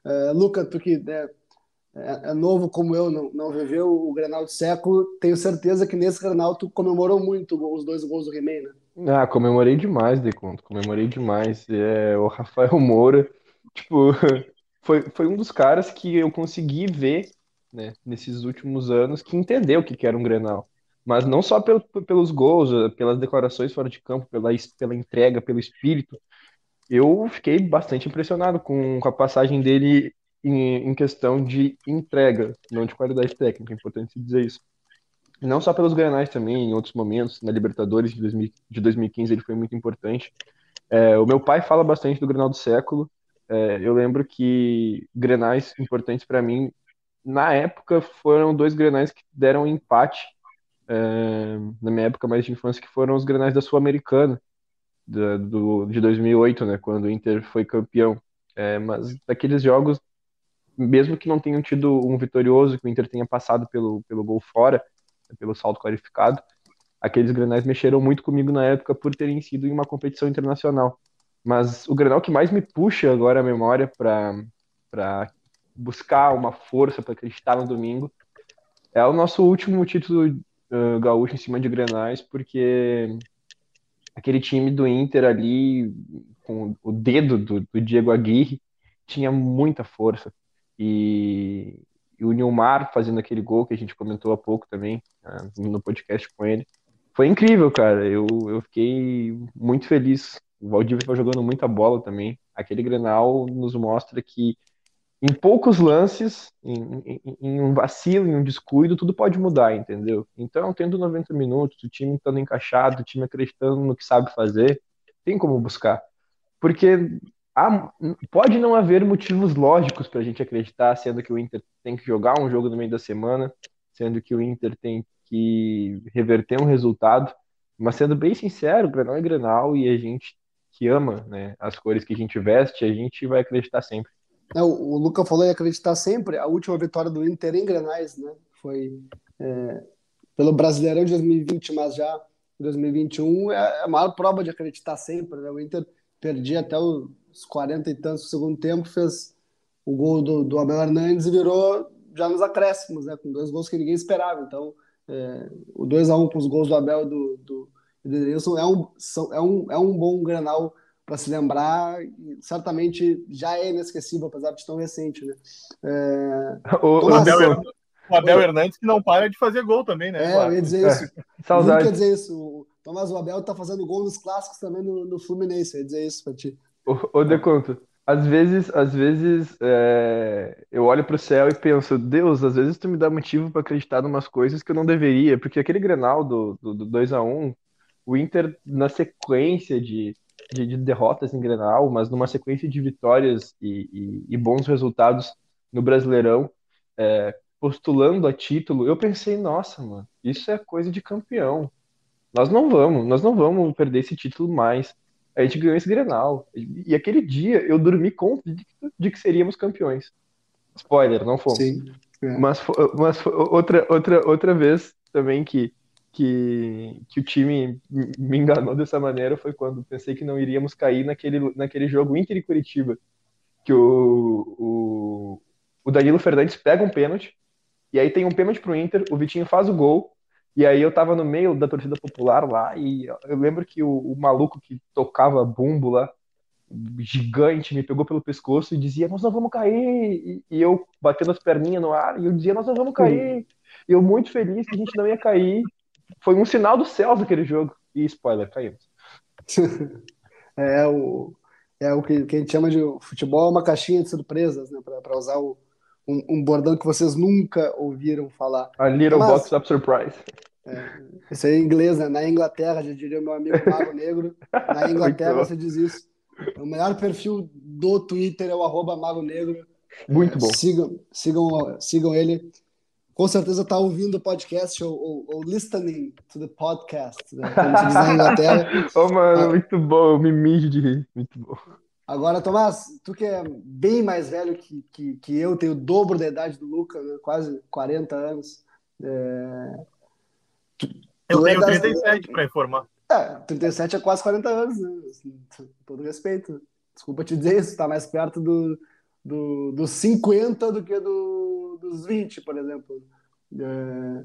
Uh, 0.05 0.33
Luca, 0.33 0.65
tu 0.65 0.79
que 0.79 1.03
é, 1.07 2.31
é, 2.31 2.35
novo 2.35 2.69
como 2.69 2.95
eu, 2.95 3.11
não, 3.11 3.31
não 3.33 3.51
viveu 3.51 3.89
o 3.89 4.13
Grenal 4.13 4.45
de 4.45 4.53
século, 4.53 5.05
tenho 5.21 5.37
certeza 5.37 5.87
que 5.87 5.97
nesse 5.97 6.21
Grenal 6.21 6.57
tu 6.57 6.71
comemorou 6.71 7.19
muito 7.19 7.57
os 7.73 7.85
dois 7.85 8.05
gols 8.05 8.27
do 8.27 8.35
He-Man, 8.35 8.69
né? 8.69 8.73
Ah, 9.07 9.27
comemorei 9.27 9.77
demais, 9.77 10.21
Deconto, 10.21 10.63
comemorei 10.63 11.07
demais. 11.07 11.67
É, 11.69 12.17
o 12.19 12.27
Rafael 12.27 12.79
Moura, 12.81 13.29
tipo, 13.75 14.13
foi, 14.83 15.03
foi 15.03 15.27
um 15.27 15.37
dos 15.37 15.53
caras 15.53 15.91
que 15.91 16.17
eu 16.17 16.31
consegui 16.31 16.87
ver 16.87 17.31
né, 17.73 17.93
nesses 18.05 18.43
últimos 18.45 18.91
anos 18.91 19.23
que 19.23 19.37
entendeu 19.37 19.81
o 19.81 19.85
que 19.85 20.07
era 20.07 20.17
um 20.17 20.23
Grenal. 20.23 20.69
Mas 21.05 21.25
não 21.25 21.41
só 21.41 21.61
pelo, 21.61 21.81
pelos 21.81 22.31
gols, 22.31 22.71
pelas 22.95 23.19
declarações 23.19 23.73
fora 23.73 23.89
de 23.89 24.01
campo, 24.01 24.27
pela, 24.31 24.51
pela 24.79 24.95
entrega, 24.95 25.41
pelo 25.41 25.59
espírito. 25.59 26.21
Eu 26.89 27.29
fiquei 27.31 27.59
bastante 27.59 28.09
impressionado 28.09 28.59
com, 28.59 28.99
com 29.01 29.09
a 29.09 29.13
passagem 29.13 29.61
dele 29.61 30.15
em, 30.43 30.89
em, 30.89 30.95
questão 30.95 31.43
de 31.43 31.77
entrega, 31.87 32.55
não 32.71 32.87
de 32.87 32.95
qualidade 32.95 33.35
técnica, 33.37 33.73
é 33.73 33.77
importante 33.77 34.19
dizer 34.19 34.45
isso. 34.45 34.61
Não 35.41 35.61
só 35.61 35.73
pelos 35.73 35.95
granais 35.95 36.29
também, 36.29 36.57
em 36.71 36.75
outros 36.75 36.95
momentos, 36.95 37.41
na 37.43 37.53
Libertadores 37.53 38.13
de, 38.13 38.21
2000, 38.21 38.53
de 38.71 38.81
2015 38.81 39.33
ele 39.33 39.43
foi 39.43 39.55
muito 39.55 39.77
importante. 39.77 40.33
É, 40.91 41.19
o 41.19 41.27
meu 41.27 41.39
pai 41.39 41.61
fala 41.63 41.85
bastante 41.85 42.21
do 42.21 42.27
Grenal 42.27 42.49
do 42.49 42.57
século. 42.57 43.11
É, 43.49 43.79
eu 43.81 43.95
lembro 43.95 44.25
que 44.25 45.09
grenais 45.15 45.75
importantes 45.79 46.27
para 46.27 46.43
mim, 46.43 46.73
na 47.25 47.53
época, 47.53 48.01
foram 48.01 48.55
dois 48.55 48.75
grenais 48.75 49.13
que 49.13 49.23
deram 49.33 49.67
empate, 49.67 50.21
é, 50.89 51.59
na 51.83 51.91
minha 51.91 52.07
época 52.07 52.27
mais 52.27 52.45
de 52.45 52.53
infância, 52.53 52.81
que 52.81 52.89
foram 52.89 53.15
os 53.15 53.25
grenais 53.25 53.55
da 53.55 53.61
Sul-Americana, 53.61 54.41
do, 55.09 55.87
de 55.87 56.01
2008, 56.01 56.67
né, 56.67 56.79
quando 56.79 57.05
o 57.05 57.11
Inter 57.11 57.43
foi 57.43 57.65
campeão. 57.65 58.21
É, 58.55 58.79
mas 58.79 59.17
daqueles 59.27 59.63
jogos, 59.63 60.01
mesmo 60.77 61.17
que 61.17 61.29
não 61.29 61.39
tenham 61.39 61.63
tido 61.63 61.99
um 62.07 62.19
vitorioso, 62.19 62.79
que 62.79 62.87
o 62.87 62.89
Inter 62.89 63.09
tenha 63.09 63.27
passado 63.27 63.67
pelo, 63.69 64.03
pelo 64.09 64.23
gol 64.23 64.41
fora, 64.41 64.83
pelo 65.39 65.55
salto 65.55 65.81
qualificado, 65.81 66.43
aqueles 67.01 67.31
grenais 67.31 67.65
mexeram 67.65 68.01
muito 68.01 68.23
comigo 68.23 68.53
na 68.53 68.65
época 68.65 68.95
por 68.95 69.15
terem 69.15 69.41
sido 69.41 69.67
em 69.67 69.73
uma 69.73 69.85
competição 69.85 70.29
internacional. 70.29 70.99
Mas 71.45 71.89
o 71.89 71.95
grenal 71.95 72.21
que 72.21 72.31
mais 72.31 72.51
me 72.51 72.61
puxa 72.61 73.13
agora 73.13 73.41
a 73.41 73.43
memória 73.43 73.91
para 73.97 75.33
buscar 75.75 76.35
uma 76.35 76.53
força 76.53 77.01
para 77.01 77.13
acreditar 77.13 77.57
no 77.57 77.67
domingo 77.67 78.13
é 78.93 79.05
o 79.05 79.13
nosso 79.13 79.45
último 79.45 79.85
título 79.87 80.27
uh, 80.27 80.99
gaúcho 81.01 81.35
em 81.35 81.39
cima 81.39 81.61
de 81.61 81.69
grenais, 81.69 82.21
porque 82.21 83.17
aquele 84.19 84.41
time 84.41 84.71
do 84.71 84.87
Inter 84.87 85.25
ali, 85.25 85.95
com 86.43 86.75
o 86.83 86.93
dedo 86.93 87.39
do, 87.39 87.61
do 87.61 87.81
Diego 87.81 88.11
Aguirre, 88.11 88.61
tinha 89.07 89.31
muita 89.31 89.85
força. 89.85 90.33
E, 90.79 91.81
e, 92.19 92.25
o 92.25 92.33
Nilmar 92.33 92.93
fazendo 92.93 93.21
aquele 93.21 93.41
gol 93.41 93.67
que 93.67 93.75
a 93.75 93.77
gente 93.77 93.95
comentou 93.95 94.33
há 94.33 94.37
pouco 94.37 94.67
também, 94.69 95.03
uh, 95.25 95.63
no 95.63 95.81
podcast 95.81 96.29
com 96.37 96.45
ele. 96.45 96.67
Foi 97.15 97.27
incrível, 97.27 97.71
cara. 97.71 98.07
Eu, 98.07 98.27
eu 98.49 98.61
fiquei 98.63 99.37
muito 99.55 99.87
feliz. 99.87 100.41
O 100.61 100.69
Valdívia 100.69 101.03
está 101.03 101.15
jogando 101.15 101.43
muita 101.43 101.67
bola 101.69 102.03
também. 102.03 102.39
Aquele 102.55 102.83
Grenal 102.83 103.47
nos 103.47 103.75
mostra 103.75 104.21
que 104.21 104.57
em 105.21 105.33
poucos 105.33 105.79
lances, 105.79 106.53
em, 106.63 107.03
em, 107.05 107.37
em, 107.41 107.61
um 107.61 107.75
vacilo, 107.75 108.29
em 108.29 108.37
um 108.37 108.45
descuido, 108.45 108.97
tudo 108.97 109.13
pode 109.13 109.39
mudar, 109.39 109.75
entendeu? 109.75 110.27
Então, 110.37 110.73
tendo 110.73 110.97
90 110.97 111.35
minutos, 111.35 111.83
o 111.83 111.89
time 111.89 112.17
estando 112.17 112.39
encaixado, 112.39 113.03
o 113.03 113.05
time 113.05 113.25
acreditando 113.25 113.81
no 113.85 113.97
que 113.97 114.05
sabe 114.05 114.33
fazer, 114.33 114.81
tem 115.25 115.37
como 115.37 115.59
buscar. 115.61 116.01
Porque 116.61 117.19
há, 117.55 117.93
pode 118.31 118.59
não 118.59 118.75
haver 118.75 119.05
motivos 119.05 119.55
lógicos 119.57 120.07
para 120.07 120.21
a 120.21 120.25
gente 120.25 120.43
acreditar, 120.43 120.95
sendo 120.97 121.23
que 121.23 121.33
o 121.33 121.39
Inter 121.39 121.63
tem 121.83 121.97
que 121.97 122.05
jogar 122.07 122.41
um 122.41 122.49
jogo 122.49 122.69
no 122.69 122.77
meio 122.77 122.91
da 122.91 122.99
semana, 122.99 123.53
sendo 123.93 124.23
que 124.23 124.35
o 124.35 124.41
Inter 124.41 124.77
tem 124.77 125.05
que 125.25 126.01
reverter 126.15 126.61
um 126.61 126.65
resultado, 126.65 127.35
mas 127.77 127.97
sendo 127.97 128.17
bem 128.17 128.35
sincero, 128.35 128.89
Grenal 128.91 129.17
é 129.17 129.21
Grenal 129.21 129.77
e 129.77 129.89
a 129.89 129.97
gente 129.97 130.37
que 130.73 130.87
ama 130.87 131.25
né, 131.29 131.57
as 131.59 131.77
cores 131.79 132.05
que 132.05 132.15
a 132.15 132.17
gente 132.17 132.39
veste, 132.39 132.85
a 132.85 132.93
gente 132.93 133.27
vai 133.27 133.41
acreditar 133.41 133.83
sempre. 133.83 134.11
É, 134.55 134.63
o, 134.63 134.67
o 134.67 134.99
Luca 134.99 135.25
falou 135.25 135.45
em 135.45 135.51
acreditar 135.51 135.95
sempre. 135.95 136.39
A 136.39 136.47
última 136.47 136.79
vitória 136.79 137.11
do 137.11 137.27
Inter 137.27 137.55
em 137.55 137.65
Grenais, 137.65 138.17
né? 138.17 138.33
Foi 138.63 139.01
é, 139.39 139.85
pelo 140.37 140.53
Brasileirão 140.53 141.05
de 141.05 141.13
2020, 141.13 141.75
mas 141.75 141.95
já 141.95 142.21
em 142.59 142.63
2021 142.63 143.53
é 143.53 143.83
a 143.83 143.89
maior 143.89 144.11
prova 144.13 144.43
de 144.43 144.51
acreditar 144.51 144.97
sempre. 144.97 145.41
Né? 145.41 145.51
O 145.51 145.61
Inter 145.61 145.87
perdia 146.21 146.61
até 146.61 146.79
os 146.79 147.45
40 147.49 147.91
e 147.91 147.95
tantos 147.95 148.25
do 148.25 148.29
segundo 148.29 148.57
tempo, 148.57 148.89
fez 148.89 149.37
o 149.85 149.95
gol 149.97 150.23
do, 150.23 150.45
do 150.45 150.59
Abel 150.59 150.83
Hernandes 150.83 151.27
e 151.27 151.31
virou 151.31 151.91
já 152.15 152.29
nos 152.29 152.43
acréscimos, 152.43 153.07
né? 153.07 153.17
Com 153.17 153.31
dois 153.31 153.51
gols 153.51 153.69
que 153.69 153.79
ninguém 153.79 153.95
esperava. 153.95 154.43
Então, 154.43 154.75
é, 155.07 155.51
o 155.75 155.87
2 155.87 156.11
a 156.11 156.17
1 156.17 156.29
com 156.29 156.39
os 156.39 156.47
gols 156.47 156.69
do 156.69 156.75
Abel 156.75 157.03
e 157.03 157.09
do, 157.09 157.37
do, 157.39 157.69
do 158.05 158.59
é 158.59 158.67
um, 158.67 158.89
são, 158.99 159.33
é, 159.33 159.41
um, 159.41 159.71
é 159.71 159.79
um 159.79 159.97
bom 159.97 160.23
Grenal 160.23 160.75
para 161.09 161.17
se 161.17 161.31
lembrar, 161.31 161.99
certamente 162.39 163.25
já 163.31 163.57
é 163.57 163.71
inesquecível, 163.71 164.29
apesar 164.29 164.51
de 164.51 164.65
tão 164.67 164.77
recente, 164.77 165.25
né? 165.25 165.35
É... 165.83 166.77
O, 166.85 167.09
Abel, 167.15 167.63
o 168.11 168.15
Abel 168.15 168.43
Hernandes 168.43 168.77
que 168.77 168.87
não 168.87 169.03
para 169.03 169.31
de 169.31 169.39
fazer 169.39 169.63
gol 169.63 169.87
também, 169.87 170.13
né? 170.13 170.23
É, 170.23 170.33
claro. 170.33 170.53
eu 170.53 170.57
ia 170.57 170.63
dizer 170.63 170.87
isso. 170.87 171.11
É. 171.41 171.47
Saudade. 171.47 171.87
Eu 171.87 171.93
dizer 171.93 172.13
isso. 172.13 172.37
O 172.37 172.67
Tomás, 172.85 173.11
o 173.11 173.17
Abel 173.17 173.43
tá 173.43 173.55
fazendo 173.55 173.87
gol 173.87 174.05
nos 174.05 174.19
clássicos 174.19 174.59
também 174.59 174.83
no, 174.83 175.07
no 175.07 175.19
Fluminense, 175.19 175.75
eu 175.75 175.81
ia 175.81 175.87
dizer 175.87 176.07
isso 176.07 176.23
para 176.23 176.35
ti. 176.35 176.59
Ô, 176.85 177.25
Deconto, 177.25 177.81
às 178.05 178.27
vezes, 178.27 178.71
às 178.75 178.93
vezes 178.93 179.57
é, 179.63 180.67
eu 180.71 180.85
olho 180.85 181.05
para 181.05 181.17
o 181.17 181.19
céu 181.19 181.49
e 181.49 181.55
penso, 181.55 181.97
Deus, 181.97 182.45
às 182.45 182.57
vezes 182.57 182.77
tu 182.77 182.87
me 182.87 182.99
dá 182.99 183.09
motivo 183.09 183.51
para 183.51 183.63
acreditar 183.63 184.03
em 184.03 184.07
umas 184.07 184.29
coisas 184.29 184.63
que 184.63 184.73
eu 184.73 184.77
não 184.77 184.85
deveria, 184.85 185.39
porque 185.39 185.59
aquele 185.59 185.79
Grenal 185.79 186.23
do, 186.23 186.59
do, 186.61 186.75
do 186.75 186.85
2 186.85 187.15
a 187.15 187.23
1 187.23 187.55
o 188.05 188.17
Inter 188.17 188.59
na 188.67 188.91
sequência 188.91 189.81
de 189.81 190.15
de, 190.53 190.67
de, 190.67 190.77
derrotas 190.77 191.35
em 191.35 191.41
Grenal, 191.41 191.91
mas 191.91 192.09
numa 192.09 192.27
sequência 192.27 192.69
de 192.69 192.81
vitórias 192.81 193.55
e, 193.61 193.89
e, 193.93 194.25
e 194.29 194.37
bons 194.37 194.67
resultados 194.67 195.33
no 195.73 195.83
Brasileirão, 195.83 196.51
é, 196.97 197.37
postulando 197.61 198.27
a 198.27 198.33
título, 198.33 198.87
eu 198.87 198.97
pensei, 198.97 199.37
nossa, 199.37 199.83
mano, 199.83 200.09
isso 200.23 200.51
é 200.51 200.59
coisa 200.59 200.91
de 200.91 201.03
campeão. 201.03 201.71
Nós 202.33 202.51
não 202.51 202.69
vamos, 202.69 203.07
nós 203.07 203.23
não 203.23 203.35
vamos 203.35 203.75
perder 203.75 204.01
esse 204.01 204.15
título 204.15 204.53
mais. 204.53 204.95
A 205.35 205.43
gente 205.43 205.59
ganhou 205.59 205.77
esse 205.77 205.89
Grenal. 205.89 206.47
E 206.55 206.95
aquele 206.95 207.23
dia 207.23 207.61
eu 207.61 207.79
dormi 207.79 208.11
convicto 208.11 208.93
de 208.99 209.11
que 209.11 209.19
seríamos 209.19 209.57
campeões. 209.57 210.13
Spoiler, 210.77 211.25
não 211.25 211.39
fomos. 211.39 211.59
Sim. 211.59 211.93
É. 212.23 212.39
Mas, 212.39 212.61
mas 212.97 213.25
outra, 213.27 213.87
outra, 213.89 214.29
outra 214.29 214.55
vez 214.55 214.95
também 215.13 215.45
que 215.45 215.73
que, 216.13 217.03
que 217.09 217.21
o 217.21 217.23
time 217.23 217.81
me 218.19 218.39
enganou 218.39 218.75
dessa 218.75 218.99
maneira 218.99 219.37
foi 219.37 219.53
quando 219.53 219.85
pensei 219.85 220.15
que 220.15 220.25
não 220.25 220.39
iríamos 220.39 220.75
cair 220.75 221.05
naquele, 221.05 221.53
naquele 221.55 221.89
jogo 221.89 222.17
Inter 222.17 222.37
e 222.37 222.43
Curitiba, 222.43 222.99
que 223.65 223.73
o, 223.73 224.57
o, 224.59 225.43
o 225.85 225.91
Danilo 225.91 226.19
Fernandes 226.19 226.57
pega 226.57 226.83
um 226.83 226.91
pênalti, 226.91 227.37
e 227.93 228.01
aí 228.01 228.11
tem 228.11 228.25
um 228.25 228.31
pênalti 228.31 228.61
pro 228.61 228.75
Inter, 228.75 229.05
o 229.11 229.17
Vitinho 229.17 229.47
faz 229.47 229.69
o 229.69 229.75
gol, 229.75 230.13
e 230.57 230.67
aí 230.67 230.83
eu 230.83 230.93
tava 230.93 231.15
no 231.15 231.25
meio 231.25 231.55
da 231.55 231.69
torcida 231.69 231.95
popular 232.01 232.51
lá, 232.51 232.77
e 232.77 233.07
eu 233.07 233.37
lembro 233.39 233.65
que 233.65 233.83
o, 233.83 233.91
o 233.91 234.17
maluco 234.17 234.61
que 234.61 234.81
tocava 234.93 235.45
bumbo 235.45 235.91
lá, 235.91 236.11
gigante, 236.99 237.75
me 237.75 237.83
pegou 237.83 238.05
pelo 238.05 238.21
pescoço 238.21 238.75
e 238.75 238.79
dizia, 238.79 239.09
nós 239.09 239.23
não 239.23 239.31
vamos 239.31 239.51
cair, 239.51 240.43
e, 240.51 240.61
eu 240.61 240.87
batendo 241.01 241.31
as 241.31 241.39
perninhas 241.39 241.81
no 241.81 241.93
ar, 241.93 242.21
e 242.21 242.27
eu 242.27 242.33
dizia, 242.33 242.53
nós 242.53 242.67
não 242.67 242.75
vamos 242.75 242.93
cair, 242.93 243.47
e 243.89 243.93
eu 243.93 244.03
muito 244.03 244.31
feliz 244.31 244.67
que 244.67 244.75
a 244.75 244.79
gente 244.79 244.97
não 244.97 245.07
ia 245.07 245.17
cair, 245.17 245.63
foi 246.21 246.35
um 246.35 246.45
sinal 246.45 246.77
do 246.77 246.85
céu 246.85 247.17
daquele 247.17 247.45
jogo. 247.45 247.75
E 247.95 248.05
spoiler, 248.05 248.51
caímos. 248.51 248.89
é 250.57 250.87
o, 250.87 251.35
é 251.81 251.93
o 251.93 252.03
que, 252.03 252.25
que, 252.25 252.37
a 252.37 252.39
gente 252.41 252.53
chama 252.53 252.71
de 252.71 252.81
futebol 253.01 253.49
é 253.49 253.51
uma 253.51 253.65
caixinha 253.65 254.03
de 254.03 254.11
surpresas, 254.11 254.71
né? 254.71 254.81
Para 255.03 255.17
usar 255.17 255.39
o, 255.39 255.57
um, 256.07 256.23
um, 256.29 256.45
bordão 256.45 256.77
que 256.77 256.85
vocês 256.85 257.15
nunca 257.15 257.75
ouviram 257.77 258.29
falar. 258.31 258.71
A 258.79 258.89
little 258.89 259.19
Mas, 259.19 259.29
box 259.29 259.53
of 259.53 259.67
surprise. 259.67 260.15
É, 260.67 261.01
isso 261.31 261.47
aí 261.47 261.55
é 261.55 261.59
em 261.59 261.63
inglês, 261.63 261.99
né? 261.99 262.09
Na 262.09 262.29
Inglaterra, 262.29 262.83
já 262.83 262.93
diria 262.93 263.21
meu 263.21 263.33
amigo 263.33 263.59
Mago 263.69 263.93
Negro. 263.93 264.37
Na 264.53 264.89
Inglaterra 264.91 265.35
você 265.35 265.57
diz 265.57 265.75
isso. 265.77 266.09
O 266.59 266.67
melhor 266.67 266.97
perfil 266.97 267.49
do 267.53 268.01
Twitter 268.01 268.51
é 268.51 268.55
o 268.55 268.63
arroba 268.63 268.97
Mago 268.97 269.23
Negro. 269.23 269.67
Muito 270.09 270.37
é, 270.37 270.41
bom. 270.41 270.53
Sigam, 270.55 271.01
sigam, 271.11 271.77
sigam 271.81 272.15
ele 272.15 272.51
com 273.19 273.27
certeza 273.27 273.63
está 273.63 273.77
ouvindo 273.77 274.17
o 274.17 274.21
podcast 274.21 274.83
ou, 274.85 274.97
ou, 274.97 275.25
ou, 275.27 275.43
listening 275.43 276.15
to 276.33 276.39
the 276.39 276.47
podcast, 276.47 277.35
né? 277.35 277.51
Como 277.53 277.77
se 277.77 277.85
diz 277.87 277.95
na 277.95 278.15
Inglaterra. 278.15 278.71
Ô, 278.95 279.01
oh, 279.01 279.13
mano, 279.13 279.43
ah, 279.43 279.49
muito 279.49 279.77
bom, 279.77 280.13
eu 280.13 280.19
me 280.21 280.31
mijo 280.31 280.71
de 280.71 280.81
rir, 280.81 281.09
muito 281.17 281.37
bom. 281.37 281.59
Agora, 282.07 282.41
Tomás, 282.41 282.85
tu 283.03 283.13
que 283.13 283.25
é 283.25 283.43
bem 283.65 284.05
mais 284.05 284.31
velho 284.31 284.57
que, 284.57 284.85
que, 284.93 285.17
que 285.17 285.37
eu, 285.37 285.57
tenho 285.57 285.73
o 285.73 285.75
dobro 285.75 286.17
da 286.17 286.29
idade 286.29 286.61
do 286.61 286.67
Lucas, 286.67 287.05
né? 287.05 287.19
quase 287.21 287.61
40 287.69 288.15
anos. 288.15 288.65
É... 289.03 289.85
Tu, 290.79 290.89
eu 291.29 291.43
tenho 291.43 291.57
é 291.57 291.67
das... 291.67 291.81
37 291.81 292.29
para 292.29 292.45
informar. 292.45 292.87
É, 293.11 293.35
37 293.49 293.97
é 293.97 294.01
quase 294.01 294.23
40 294.23 294.49
anos, 294.49 294.79
né? 294.79 294.91
Com 295.57 295.67
todo 295.85 296.05
respeito. 296.05 296.63
Desculpa 296.95 297.25
te 297.25 297.37
dizer 297.37 297.59
isso, 297.59 297.71
está 297.71 297.89
mais 297.89 298.07
perto 298.07 298.41
do, 298.41 298.79
do, 299.25 299.73
dos 299.73 299.91
50 299.91 300.73
do 300.73 300.83
que 300.83 300.99
do, 300.99 301.79
dos 301.81 302.07
20, 302.07 302.41
por 302.43 302.57
exemplo. 302.57 303.03
É... 303.59 304.25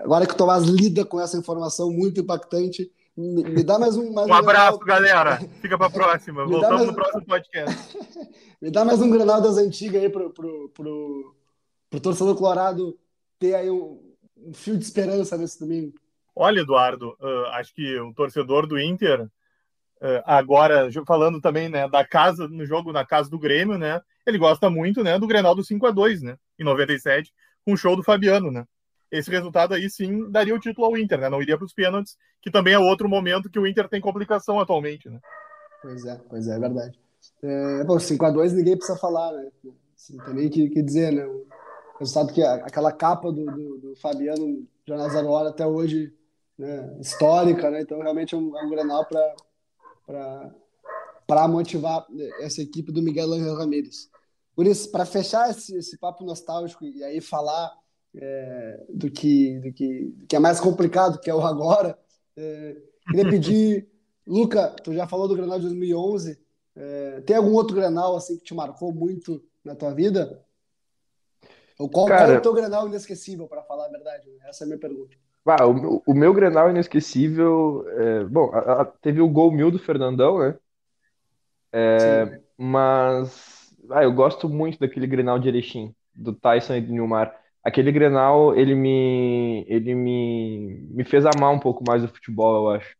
Agora 0.00 0.26
que 0.26 0.32
o 0.32 0.36
Tomás 0.36 0.64
lida 0.64 1.04
com 1.04 1.20
essa 1.20 1.36
informação 1.36 1.90
muito 1.90 2.20
impactante, 2.20 2.90
me, 3.16 3.42
me 3.42 3.64
dá 3.64 3.78
mais 3.78 3.96
um. 3.96 4.12
Mais 4.12 4.28
um, 4.28 4.30
um 4.30 4.34
abraço, 4.34 4.78
granal... 4.78 5.02
galera. 5.02 5.38
Fica 5.62 5.78
para 5.78 5.86
a 5.86 5.90
próxima. 5.90 6.44
Voltamos 6.44 6.76
mais... 6.76 6.86
no 6.86 6.94
próximo 6.94 7.24
podcast. 7.24 7.98
me 8.60 8.70
dá 8.70 8.84
mais 8.84 9.00
um 9.00 9.10
granal 9.10 9.40
das 9.40 9.56
antigas 9.56 10.02
aí 10.02 10.10
pro, 10.10 10.30
pro, 10.30 10.68
pro, 10.70 11.34
o 11.92 12.00
torcedor 12.00 12.36
colorado 12.36 12.98
ter 13.38 13.54
aí 13.54 13.70
um, 13.70 14.00
um, 14.36 14.52
fio 14.52 14.76
de 14.76 14.84
esperança 14.84 15.36
nesse 15.38 15.58
domingo? 15.58 15.94
Olha, 16.34 16.60
Eduardo, 16.60 17.16
uh, 17.20 17.46
acho 17.54 17.74
que 17.74 17.98
o 18.00 18.12
torcedor 18.12 18.66
do 18.66 18.78
Inter, 18.78 19.26
agora 20.24 20.90
falando 21.06 21.40
também 21.40 21.68
né, 21.68 21.88
da 21.88 22.06
casa, 22.06 22.46
no 22.48 22.64
jogo 22.66 22.92
na 22.92 23.04
casa 23.04 23.30
do 23.30 23.38
Grêmio, 23.38 23.78
né? 23.78 24.00
Ele 24.26 24.38
gosta 24.38 24.68
muito 24.68 25.02
né, 25.02 25.18
do 25.18 25.26
Grenal 25.26 25.54
do 25.54 25.64
5 25.64 25.86
a 25.86 25.90
2 25.90 26.22
né? 26.22 26.36
Em 26.58 26.64
97, 26.64 27.32
com 27.64 27.72
o 27.72 27.76
show 27.76 27.96
do 27.96 28.02
Fabiano, 28.02 28.50
né? 28.50 28.64
Esse 29.10 29.30
resultado 29.30 29.72
aí 29.72 29.88
sim 29.88 30.30
daria 30.30 30.54
o 30.54 30.58
título 30.58 30.86
ao 30.86 30.96
Inter, 30.96 31.20
né? 31.20 31.28
Não 31.28 31.40
iria 31.40 31.56
para 31.56 31.64
os 31.64 31.72
pênaltis, 31.72 32.16
que 32.42 32.50
também 32.50 32.74
é 32.74 32.78
outro 32.78 33.08
momento 33.08 33.48
que 33.48 33.58
o 33.58 33.66
Inter 33.66 33.88
tem 33.88 34.00
complicação 34.00 34.58
atualmente, 34.58 35.08
né? 35.08 35.20
Pois 35.80 36.04
é, 36.04 36.20
pois 36.28 36.48
é, 36.48 36.56
é 36.56 36.58
verdade. 36.58 36.98
É, 37.42 37.84
bom, 37.84 37.96
5x2 37.96 38.52
ninguém 38.52 38.76
precisa 38.76 38.98
falar, 38.98 39.32
né? 39.32 39.48
Assim, 39.96 40.18
tem 40.18 40.34
nem 40.34 40.50
que, 40.50 40.68
que 40.68 40.82
dizer, 40.82 41.12
né? 41.12 41.24
O 41.24 41.46
resultado 41.98 42.32
que 42.32 42.42
aquela 42.42 42.92
capa 42.92 43.32
do, 43.32 43.46
do, 43.46 43.78
do 43.78 43.96
Fabiano 43.96 44.66
Zero 45.10 45.28
Hora 45.28 45.48
até 45.50 45.66
hoje, 45.66 46.12
né? 46.58 46.96
histórica, 47.00 47.70
né? 47.70 47.80
Então 47.80 48.00
realmente 48.00 48.34
é 48.34 48.38
um, 48.38 48.56
é 48.58 48.64
um 48.64 48.70
granal 48.70 49.04
para 49.06 49.34
motivar 51.48 52.06
essa 52.40 52.62
equipe 52.62 52.92
do 52.92 53.02
Miguel 53.02 53.32
Angel 53.32 53.56
Ramírez. 53.56 54.08
Por 54.54 54.66
isso, 54.66 54.90
para 54.90 55.04
fechar 55.04 55.50
esse, 55.50 55.76
esse 55.76 55.98
papo 55.98 56.24
nostálgico 56.24 56.84
e 56.84 57.04
aí 57.04 57.20
falar 57.20 57.72
é, 58.14 58.84
do, 58.88 59.10
que, 59.10 59.58
do, 59.60 59.72
que, 59.72 60.04
do 60.16 60.26
que 60.26 60.36
é 60.36 60.38
mais 60.38 60.58
complicado, 60.58 61.20
que 61.20 61.28
é 61.28 61.34
o 61.34 61.42
agora, 61.42 61.98
é, 62.36 62.76
queria 63.06 63.28
pedir 63.28 63.88
Luca, 64.26 64.74
tu 64.82 64.92
já 64.92 65.06
falou 65.06 65.28
do 65.28 65.36
Grenal 65.36 65.58
de 65.58 65.66
2011. 65.66 66.38
É, 66.74 67.20
tem 67.20 67.36
algum 67.36 67.52
outro 67.52 67.76
Grenal 67.76 68.16
assim 68.16 68.36
que 68.38 68.44
te 68.44 68.54
marcou 68.54 68.92
muito 68.92 69.42
na 69.64 69.74
tua 69.74 69.94
vida? 69.94 70.44
Ou 71.78 71.88
qual, 71.88 72.06
Cara, 72.06 72.24
qual 72.24 72.34
é 72.34 72.38
o 72.38 72.42
teu 72.42 72.54
Grenal 72.54 72.88
inesquecível, 72.88 73.46
para 73.46 73.62
falar 73.62 73.86
a 73.86 73.90
verdade? 73.90 74.30
Essa 74.44 74.64
é 74.64 74.66
a 74.66 74.68
minha 74.68 74.80
pergunta. 74.80 75.16
Ah, 75.46 75.66
o, 75.66 76.02
o 76.06 76.14
meu 76.14 76.34
Grenal 76.34 76.70
inesquecível, 76.70 77.84
é, 77.88 78.24
bom, 78.24 78.50
a, 78.52 78.82
a, 78.82 78.84
teve 78.84 79.20
o 79.20 79.28
gol 79.28 79.52
mil 79.52 79.70
do 79.70 79.78
Fernandão, 79.78 80.38
né? 80.40 80.56
É, 81.72 82.40
mas 82.56 83.74
ah, 83.90 84.02
eu 84.02 84.12
gosto 84.12 84.48
muito 84.48 84.78
daquele 84.78 85.06
Grenal 85.06 85.38
de 85.38 85.48
Erechim, 85.48 85.94
do 86.14 86.32
Tyson 86.32 86.74
e 86.74 86.80
do 86.80 86.92
Nilmar. 86.92 87.34
Aquele 87.62 87.92
Grenal, 87.92 88.54
ele 88.56 88.74
me, 88.74 89.64
ele 89.68 89.94
me, 89.94 90.88
me 90.90 91.04
fez 91.04 91.24
amar 91.26 91.52
um 91.52 91.58
pouco 91.58 91.84
mais 91.86 92.02
o 92.04 92.08
futebol, 92.08 92.56
eu 92.56 92.76
acho. 92.76 92.96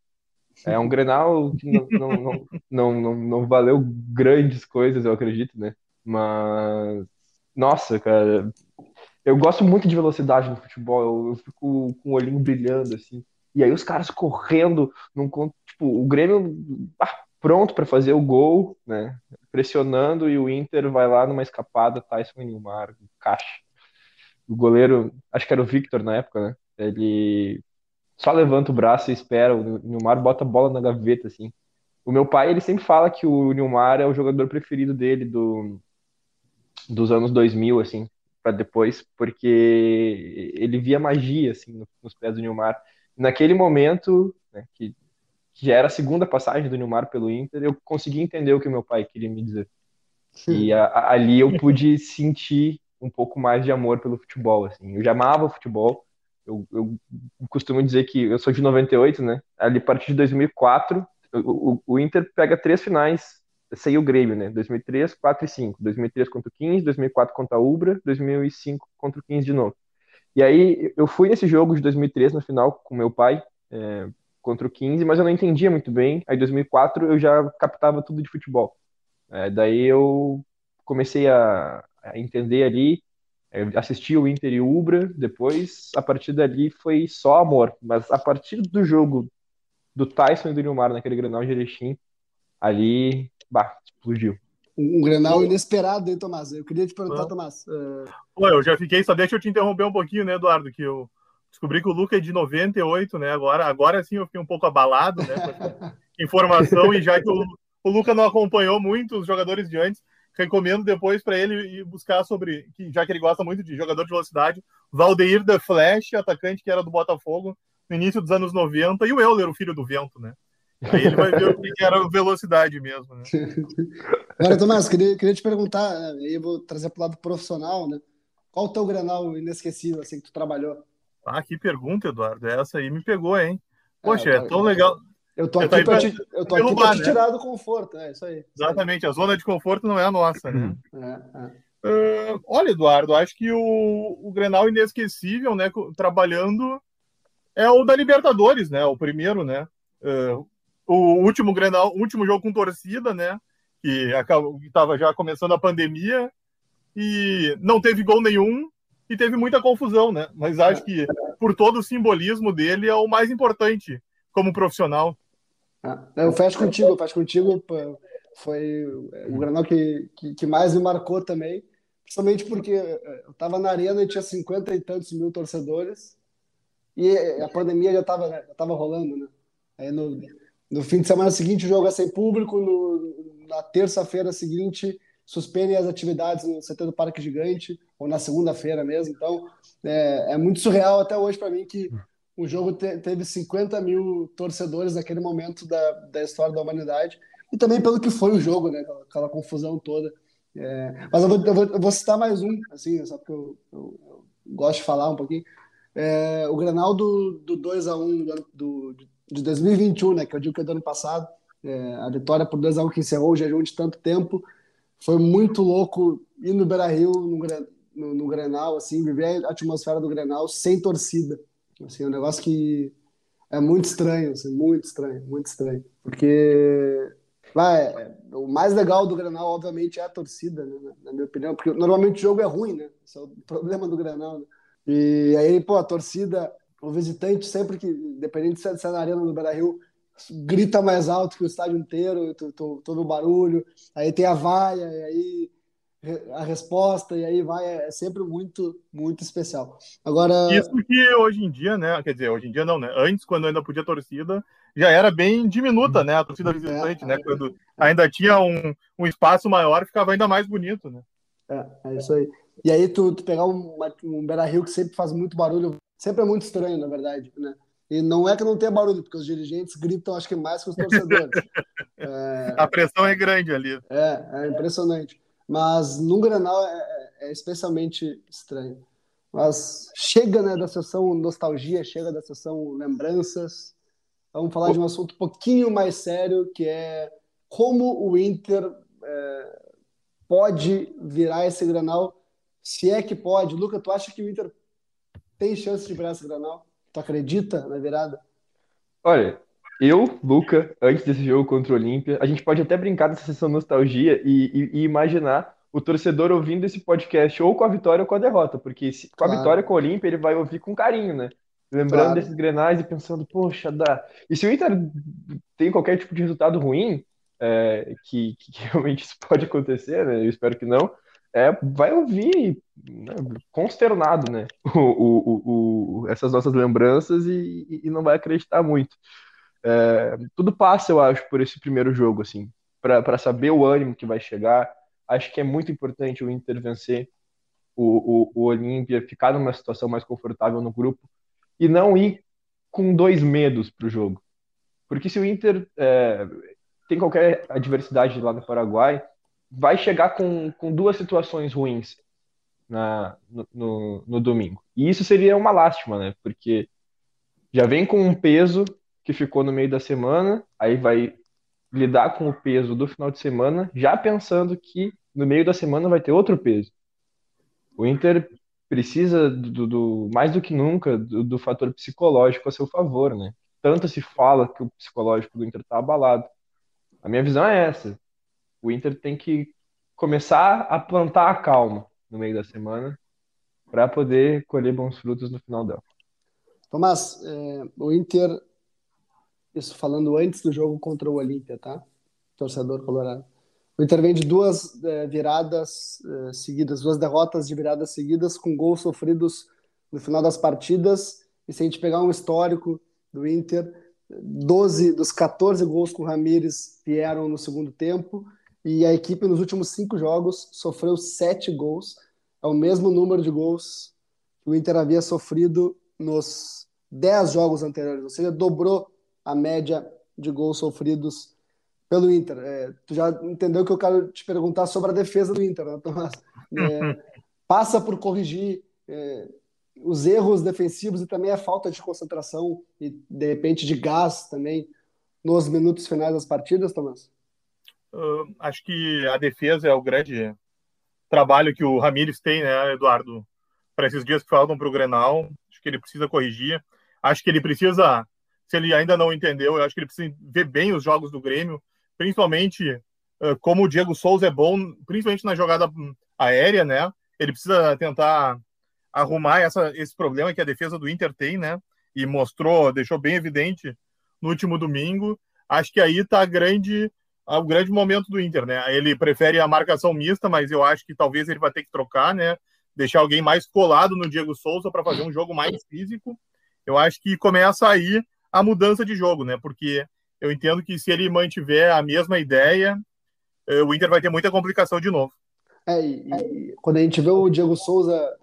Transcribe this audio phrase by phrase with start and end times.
[0.65, 5.59] É um Grenal que não, não, não, não, não, não valeu grandes coisas, eu acredito,
[5.59, 5.75] né?
[6.05, 7.07] Mas,
[7.55, 8.53] nossa, cara,
[9.27, 13.25] eu gosto muito de velocidade no futebol, eu, fico com o olhinho brilhando, assim.
[13.53, 15.29] E aí os caras correndo, num,
[15.67, 16.57] tipo, o Grêmio
[17.03, 19.19] ah, pronto para fazer o gol, né?
[19.51, 23.61] Pressionando, e o Inter vai lá numa escapada, Tyson e Nilmar, caixa.
[24.49, 26.57] O goleiro, acho que era o Victor na época, né?
[26.79, 27.61] Ele
[28.17, 29.57] só levanta o braço e espera.
[29.57, 31.53] O Nilmar bota a bola na gaveta, assim.
[32.05, 35.81] O meu pai, ele sempre fala que o Nilmar é o jogador preferido dele do,
[36.89, 38.09] dos anos 2000, assim,
[38.47, 42.81] para depois, porque ele via magia, assim, nos pés do Nilmar.
[43.17, 44.95] Naquele momento, né, que,
[45.53, 48.69] que já era a segunda passagem do Nilmar pelo Inter, eu consegui entender o que
[48.69, 49.69] o meu pai queria me dizer.
[50.47, 54.95] E a, a, ali eu pude sentir um pouco mais de amor pelo futebol, assim.
[54.95, 56.05] Eu já amava o futebol,
[56.47, 56.97] eu, eu
[57.51, 59.43] costumo dizer que eu sou de 98, né?
[59.59, 63.41] Ali a partir de 2004, o, o Inter pega três finais
[63.75, 64.51] sem o Grêmio, né?
[64.51, 65.83] 2003, 4 e 5.
[65.83, 69.77] 2003 contra o 15, 2004 contra a Ubra, 2005 contra o 15 de novo.
[70.35, 74.09] E aí eu fui nesse jogo de 2003 na final com meu pai é,
[74.43, 76.23] contra o 15, mas eu não entendia muito bem.
[76.27, 78.77] Aí 2004 eu já captava tudo de futebol.
[79.31, 80.45] É, daí eu
[80.85, 83.03] comecei a, a entender ali
[83.57, 87.75] eu assisti o Inter e o Ubra, depois, a partir dali foi só amor.
[87.81, 89.31] Mas a partir do jogo
[89.95, 91.97] do Tyson e do Nilmar naquele Grenal de Erechim,
[92.61, 94.39] ali, bah, explodiu.
[94.77, 96.53] Um, Grenal inesperado, hein, Tomás?
[96.53, 97.27] Eu queria te perguntar, ah.
[97.27, 97.65] Tomás.
[97.67, 98.05] Uh...
[98.47, 101.11] eu já fiquei, só deixa eu te interromper um pouquinho, né, Eduardo, que eu
[101.51, 104.67] descobri que o Luca é de 98, né, agora, agora sim eu fiquei um pouco
[104.67, 105.91] abalado, né, com
[106.23, 107.45] informação, e já que o,
[107.83, 110.03] o Luca não acompanhou muito os jogadores de antes,
[110.37, 114.11] recomendo depois para ele ir buscar sobre, já que ele gosta muito de jogador de
[114.11, 117.57] velocidade, Valdeir The Flash, atacante que era do Botafogo
[117.89, 120.35] no início dos anos 90, e o Euler, o filho do vento, né?
[120.83, 123.23] Aí ele vai ver o que era velocidade mesmo, né?
[124.39, 127.99] Agora, Tomás, queria, queria te perguntar, aí eu vou trazer para o lado profissional, né?
[128.53, 130.83] Qual o teu granal inesquecível, assim, que tu trabalhou?
[131.25, 132.47] Ah, que pergunta, Eduardo.
[132.47, 133.61] Essa aí me pegou, hein?
[134.03, 134.99] Poxa, é, é tão legal.
[135.37, 137.05] Eu tô aqui para te, eu tô aqui pra te né?
[137.05, 138.45] tirar do conforto, é isso aí.
[138.59, 140.75] Exatamente, a zona de conforto não é a nossa, né?
[140.95, 141.67] É.
[141.87, 146.81] Uh, olha, Eduardo, acho que o, o Grenal inesquecível, né, trabalhando,
[147.55, 149.69] é o da Libertadores, né, o primeiro, né?
[150.01, 150.49] Uh,
[150.87, 153.39] o último Grenal, último jogo com torcida, né,
[153.83, 154.13] que
[154.65, 156.31] estava já começando a pandemia
[156.95, 158.71] e não teve gol nenhum
[159.09, 160.29] e teve muita confusão, né?
[160.35, 161.07] Mas acho que
[161.39, 165.17] por todo o simbolismo dele é o mais importante como profissional.
[165.83, 167.63] Ah, eu fecho contigo, eu fecho contigo.
[168.37, 171.65] Foi o Granal que, que, que, mais me marcou também,
[172.03, 176.19] principalmente porque eh, eu estava na arena e tinha cinquenta e tantos mil torcedores
[176.95, 179.29] e a pandemia já estava já tava rolando, né?
[179.79, 180.21] Aí no,
[180.71, 185.77] no fim de semana seguinte o jogo é sem público, no, na terça-feira seguinte suspendem
[185.77, 189.13] as atividades no CT do Parque Gigante, ou na segunda-feira mesmo.
[189.15, 189.49] Então,
[189.83, 191.91] é, é muito surreal até hoje para mim que
[192.37, 197.19] o jogo te, teve 50 mil torcedores naquele momento da, da história da humanidade.
[197.53, 198.81] E também pelo que foi o jogo, né?
[198.81, 200.13] Aquela, aquela confusão toda.
[200.55, 203.59] É, mas eu vou, eu, vou, eu vou, citar mais um, assim, só porque eu,
[203.73, 205.45] eu, gosto de falar um pouquinho.
[205.95, 210.27] É, o Granal do, do 2x1 do, do, de 2021, né?
[210.27, 211.27] Que eu digo que é do ano passado.
[211.65, 214.43] É, a vitória por 2x1 que encerrou o jejum de tanto tempo.
[215.01, 217.39] Foi muito louco ir no Beira Rio, no,
[217.95, 221.39] no, no Grenal, assim, viver a atmosfera do Grenal sem torcida.
[221.85, 222.93] Assim, é um negócio que
[223.51, 225.85] é muito estranho, assim, muito estranho, muito estranho.
[226.03, 227.13] Porque
[227.55, 231.73] vai, o mais legal do Grenal, obviamente, é a torcida, né, na minha opinião, porque
[231.73, 232.89] normalmente o jogo é ruim, né?
[233.05, 234.39] Esse é o problema do Grenal.
[234.39, 234.47] Né?
[234.87, 239.25] E aí, pô, a torcida, o visitante, sempre que, dependendo de se é na arena
[239.25, 239.81] do Beira-Rio,
[240.31, 245.03] grita mais alto que o estádio inteiro, todo o barulho, aí tem a vaia, e
[245.05, 245.51] aí
[246.35, 249.79] a resposta, e aí vai, é sempre muito, muito especial.
[250.05, 250.49] Agora.
[250.53, 252.01] Isso que hoje em dia, né?
[252.03, 252.93] Quer dizer, hoje em dia não, né?
[252.97, 254.45] Antes, quando ainda podia torcida,
[254.77, 256.15] já era bem diminuta, né?
[256.15, 257.15] A torcida visitante, é, né?
[257.15, 261.03] É, quando ainda tinha um, um espaço maior, ficava ainda mais bonito, né?
[261.49, 262.29] É, é isso aí.
[262.65, 266.23] E aí, tu, tu pegar um, um Beira Rio que sempre faz muito barulho, sempre
[266.23, 267.55] é muito estranho, na verdade, né?
[267.89, 270.71] E não é que não tenha barulho, porque os dirigentes gritam, acho que mais que
[270.71, 271.31] os torcedores.
[271.97, 272.55] é...
[272.59, 273.79] A pressão é grande ali.
[273.89, 275.21] É, é impressionante.
[275.49, 278.85] Mas no Grenal é, é, é especialmente estranho.
[279.33, 283.75] Mas chega né, da sessão nostalgia, chega da sessão lembranças.
[284.33, 287.13] Vamos falar de um assunto um pouquinho mais sério, que é
[287.49, 288.65] como o Inter
[289.03, 289.63] é,
[290.27, 292.21] pode virar esse Granal,
[292.63, 293.55] se é que pode.
[293.55, 294.51] Luca, tu acha que o Inter
[295.39, 296.67] tem chance de virar esse Granal?
[296.93, 298.21] Tu acredita na virada?
[299.05, 299.39] Olha,
[299.81, 303.49] eu, Luca, antes desse jogo contra o Olímpia, a gente pode até brincar dessa sessão
[303.49, 308.07] nostalgia e, e, e, imaginar o torcedor ouvindo esse podcast ou com a vitória ou
[308.07, 310.75] com a derrota, porque se, com a vitória com o Olímpia ele vai ouvir com
[310.75, 311.29] carinho, né?
[311.71, 312.15] Lembrando claro.
[312.15, 314.03] desses grenais e pensando, poxa, dá.
[314.31, 314.71] E se o Inter
[315.57, 317.05] tem qualquer tipo de resultado ruim,
[317.39, 320.21] é, que, que, realmente isso pode acontecer, né?
[320.21, 320.91] Eu espero que não,
[321.37, 323.15] é, vai ouvir né,
[323.53, 324.47] consternado, né?
[324.75, 328.97] O, o, o, essas nossas lembranças e, e não vai acreditar muito.
[329.63, 334.07] É, tudo passa, eu acho, por esse primeiro jogo, assim, para saber o ânimo que
[334.07, 334.73] vai chegar.
[335.07, 337.11] Acho que é muito importante o Inter vencer
[337.77, 341.07] o, o, o Olímpia, ficar numa situação mais confortável no grupo
[341.61, 342.25] e não ir
[342.71, 344.23] com dois medos para o jogo.
[344.89, 346.27] Porque se o Inter é,
[346.89, 349.03] tem qualquer adversidade lá no Paraguai,
[349.51, 351.97] vai chegar com, com duas situações ruins
[352.69, 354.63] na, no, no, no domingo.
[354.77, 356.15] E isso seria uma lástima, né?
[356.23, 356.69] Porque
[357.53, 358.65] já vem com um peso
[359.05, 361.15] que ficou no meio da semana, aí vai
[361.73, 365.89] lidar com o peso do final de semana, já pensando que no meio da semana
[365.89, 366.73] vai ter outro peso.
[367.77, 368.29] O Inter
[368.69, 373.33] precisa do, do mais do que nunca do, do, fator psicológico a seu favor, né?
[373.63, 376.25] Tanto se fala que o psicológico do Inter está abalado.
[377.03, 377.99] A minha visão é essa.
[378.67, 379.55] O Inter tem que
[379.95, 382.99] começar a plantar a calma no meio da semana
[383.71, 385.83] para poder colher bons frutos no final dela.
[386.69, 388.29] Tomás, é, o Inter
[389.55, 391.81] isso falando antes do jogo contra o Olímpia, tá?
[392.37, 393.25] Torcedor colorado.
[393.79, 398.57] O Inter vem de duas é, viradas é, seguidas, duas derrotas de viradas seguidas, com
[398.57, 399.47] gols sofridos
[399.93, 401.25] no final das partidas.
[401.47, 402.81] E se a gente pegar um histórico
[403.13, 403.73] do Inter,
[404.11, 408.27] 12 dos 14 gols com o Ramires vieram no segundo tempo.
[408.69, 411.95] E a equipe, nos últimos cinco jogos, sofreu sete gols.
[412.43, 413.95] É o mesmo número de gols
[414.43, 418.91] que o Inter havia sofrido nos dez jogos anteriores, ou seja, dobrou
[419.25, 421.37] a média de gols sofridos
[421.89, 422.39] pelo Inter.
[422.39, 425.79] É, tu já entendeu que eu quero te perguntar sobre a defesa do Inter, né,
[425.79, 426.11] Tomás?
[426.59, 427.03] É,
[427.47, 429.29] passa por corrigir é,
[429.83, 434.69] os erros defensivos e também a falta de concentração e, de repente, de gás também
[435.25, 437.11] nos minutos finais das partidas, Tomás?
[437.97, 440.35] Uh, acho que a defesa é o grande
[441.09, 443.27] trabalho que o Ramires tem, né, Eduardo?
[443.75, 446.63] Para esses dias que faltam para o Grenal, acho que ele precisa corrigir.
[447.03, 448.07] Acho que ele precisa
[448.49, 451.21] se ele ainda não entendeu, eu acho que ele precisa ver bem os jogos do
[451.21, 451.61] Grêmio,
[451.99, 452.71] principalmente
[453.21, 455.71] uh, como o Diego Souza é bom, principalmente na jogada
[456.19, 456.91] aérea, né?
[457.19, 458.39] Ele precisa tentar
[458.93, 461.59] arrumar essa, esse problema que a defesa do Inter tem, né?
[461.95, 463.77] E mostrou, deixou bem evidente
[464.21, 465.19] no último domingo.
[465.49, 466.91] Acho que aí está grande
[467.27, 468.75] o grande momento do Inter, né?
[468.75, 472.15] Ele prefere a marcação mista, mas eu acho que talvez ele vai ter que trocar,
[472.15, 472.37] né?
[472.75, 476.19] Deixar alguém mais colado no Diego Souza para fazer um jogo mais físico.
[476.65, 479.37] Eu acho que começa aí a mudança de jogo, né?
[479.41, 479.85] Porque
[480.21, 482.79] eu entendo que se ele mantiver a mesma ideia,
[483.49, 485.13] eh, o Inter vai ter muita complicação de novo.
[485.67, 488.17] É, e, e quando a gente vê o Diego Souza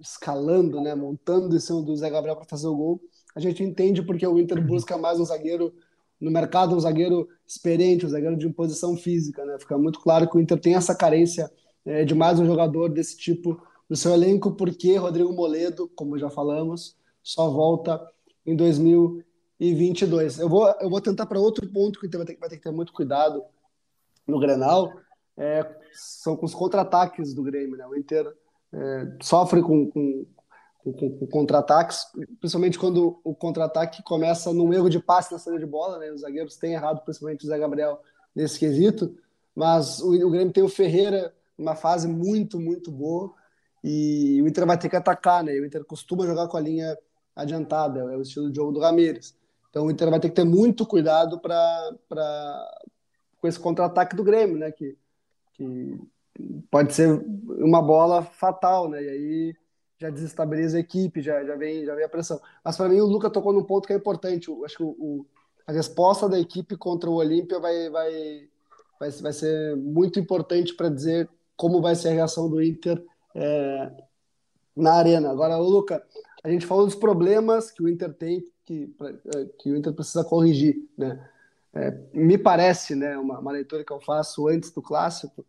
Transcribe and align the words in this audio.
escalando, 0.00 0.80
né, 0.80 0.94
montando 0.94 1.56
em 1.56 1.60
cima 1.60 1.82
do 1.82 1.96
Zé 1.96 2.10
Gabriel 2.10 2.36
para 2.36 2.44
fazer 2.44 2.68
o 2.68 2.76
gol, 2.76 3.00
a 3.34 3.40
gente 3.40 3.62
entende 3.62 4.02
porque 4.02 4.26
o 4.26 4.38
Inter 4.38 4.60
busca 4.64 4.96
mais 4.96 5.18
um 5.18 5.24
zagueiro 5.24 5.74
no 6.24 6.30
mercado, 6.30 6.74
um 6.74 6.80
zagueiro 6.80 7.28
experiente, 7.46 8.06
um 8.06 8.08
zagueiro 8.08 8.36
de 8.36 8.46
imposição 8.46 8.96
física, 8.96 9.44
né? 9.44 9.56
Fica 9.58 9.76
muito 9.76 10.00
claro 10.00 10.28
que 10.28 10.36
o 10.36 10.40
Inter 10.40 10.58
tem 10.58 10.74
essa 10.74 10.94
carência 10.94 11.50
é, 11.84 12.04
de 12.04 12.14
mais 12.14 12.40
um 12.40 12.46
jogador 12.46 12.88
desse 12.88 13.16
tipo 13.16 13.60
no 13.88 13.94
seu 13.94 14.12
elenco, 14.12 14.52
porque 14.52 14.96
Rodrigo 14.96 15.32
Moledo, 15.32 15.88
como 15.94 16.18
já 16.18 16.30
falamos, 16.30 16.96
só 17.22 17.50
volta 17.50 18.00
em 18.46 18.56
2000 18.56 19.22
e 19.60 19.74
22. 19.74 20.38
Eu 20.38 20.48
vou, 20.48 20.66
eu 20.80 20.90
vou 20.90 21.00
tentar 21.00 21.26
para 21.26 21.38
outro 21.38 21.70
ponto 21.70 22.00
que 22.00 22.08
vai 22.16 22.26
ter, 22.26 22.36
vai 22.38 22.48
ter 22.48 22.56
que 22.56 22.62
ter 22.62 22.72
muito 22.72 22.92
cuidado 22.92 23.42
no 24.26 24.38
Grenal, 24.38 24.90
é, 25.36 25.64
são 25.92 26.36
com 26.36 26.46
os 26.46 26.54
contra-ataques 26.54 27.34
do 27.34 27.42
Grêmio. 27.42 27.76
Né? 27.76 27.86
O 27.86 27.96
Inter 27.96 28.26
é, 28.72 29.16
sofre 29.22 29.62
com, 29.62 29.90
com, 29.90 30.26
com, 30.92 31.18
com 31.18 31.26
contra-ataques, 31.26 32.06
principalmente 32.38 32.78
quando 32.78 33.18
o 33.24 33.34
contra-ataque 33.34 34.02
começa 34.02 34.52
num 34.52 34.72
erro 34.72 34.90
de 34.90 35.00
passe 35.00 35.32
na 35.32 35.38
saída 35.38 35.58
de 35.58 35.66
bola, 35.66 35.98
né? 35.98 36.12
Os 36.12 36.20
zagueiros 36.20 36.56
têm 36.56 36.74
errado, 36.74 37.02
principalmente 37.02 37.44
o 37.44 37.48
Zé 37.48 37.58
Gabriel, 37.58 38.00
nesse 38.34 38.58
quesito, 38.58 39.16
mas 39.54 40.00
o, 40.00 40.12
o 40.26 40.30
Grêmio 40.30 40.52
tem 40.52 40.62
o 40.62 40.68
Ferreira 40.68 41.34
numa 41.56 41.74
fase 41.74 42.06
muito, 42.06 42.60
muito 42.60 42.90
boa, 42.90 43.32
e 43.82 44.40
o 44.42 44.48
Inter 44.48 44.66
vai 44.66 44.78
ter 44.78 44.88
que 44.88 44.96
atacar, 44.96 45.42
né? 45.42 45.52
O 45.52 45.64
Inter 45.64 45.84
costuma 45.84 46.26
jogar 46.26 46.48
com 46.48 46.56
a 46.56 46.60
linha 46.60 46.96
adiantada, 47.34 48.00
é 48.12 48.16
o 48.16 48.22
estilo 48.22 48.50
de 48.50 48.56
jogo 48.56 48.72
do 48.72 48.80
Ramires. 48.80 49.36
Então 49.70 49.86
o 49.86 49.90
Inter 49.90 50.10
vai 50.10 50.20
ter 50.20 50.28
que 50.28 50.34
ter 50.34 50.44
muito 50.44 50.86
cuidado 50.86 51.40
para 51.40 52.70
com 53.40 53.48
esse 53.48 53.58
contra-ataque 53.58 54.16
do 54.16 54.24
Grêmio, 54.24 54.56
né? 54.56 54.70
Que, 54.70 54.96
que 55.54 55.98
pode 56.70 56.94
ser 56.94 57.10
uma 57.58 57.82
bola 57.82 58.22
fatal, 58.22 58.88
né? 58.88 59.02
E 59.02 59.08
aí 59.08 59.56
já 59.98 60.10
desestabiliza 60.10 60.76
a 60.76 60.80
equipe, 60.80 61.22
já, 61.22 61.44
já, 61.44 61.56
vem, 61.56 61.84
já 61.84 61.94
vem 61.94 62.04
a 62.04 62.08
pressão. 62.08 62.40
Mas 62.64 62.76
para 62.76 62.88
mim 62.88 63.00
o 63.00 63.06
Luca 63.06 63.30
tocou 63.30 63.52
num 63.52 63.64
ponto 63.64 63.86
que 63.86 63.92
é 63.92 63.96
importante. 63.96 64.48
Eu 64.48 64.64
acho 64.64 64.76
que 64.76 64.82
o, 64.82 64.88
o, 64.88 65.26
a 65.66 65.72
resposta 65.72 66.28
da 66.28 66.38
equipe 66.38 66.76
contra 66.76 67.08
o 67.08 67.14
Olímpia 67.14 67.58
vai, 67.58 67.88
vai, 67.90 68.48
vai, 68.98 69.10
vai 69.10 69.32
ser 69.32 69.76
muito 69.76 70.18
importante 70.18 70.74
para 70.74 70.88
dizer 70.88 71.28
como 71.56 71.80
vai 71.80 71.94
ser 71.94 72.08
a 72.08 72.12
reação 72.12 72.48
do 72.48 72.62
Inter 72.62 73.02
é, 73.34 73.90
na 74.76 74.94
arena. 74.94 75.30
Agora, 75.30 75.56
o 75.58 75.68
Luca, 75.68 76.04
a 76.42 76.50
gente 76.50 76.66
falou 76.66 76.84
dos 76.84 76.96
problemas 76.96 77.70
que 77.70 77.82
o 77.82 77.88
Inter 77.88 78.12
tem, 78.12 78.44
que, 78.64 78.94
é, 79.34 79.44
que 79.58 79.70
o 79.70 79.76
Inter 79.76 79.92
precisa 79.92 80.24
corrigir, 80.24 80.76
né? 80.98 81.28
É, 81.76 81.92
me 82.12 82.38
parece, 82.38 82.94
né, 82.94 83.18
uma, 83.18 83.40
uma 83.40 83.50
leitura 83.50 83.82
que 83.82 83.92
eu 83.92 84.00
faço 84.00 84.46
antes 84.46 84.70
do 84.70 84.80
clássico, 84.80 85.44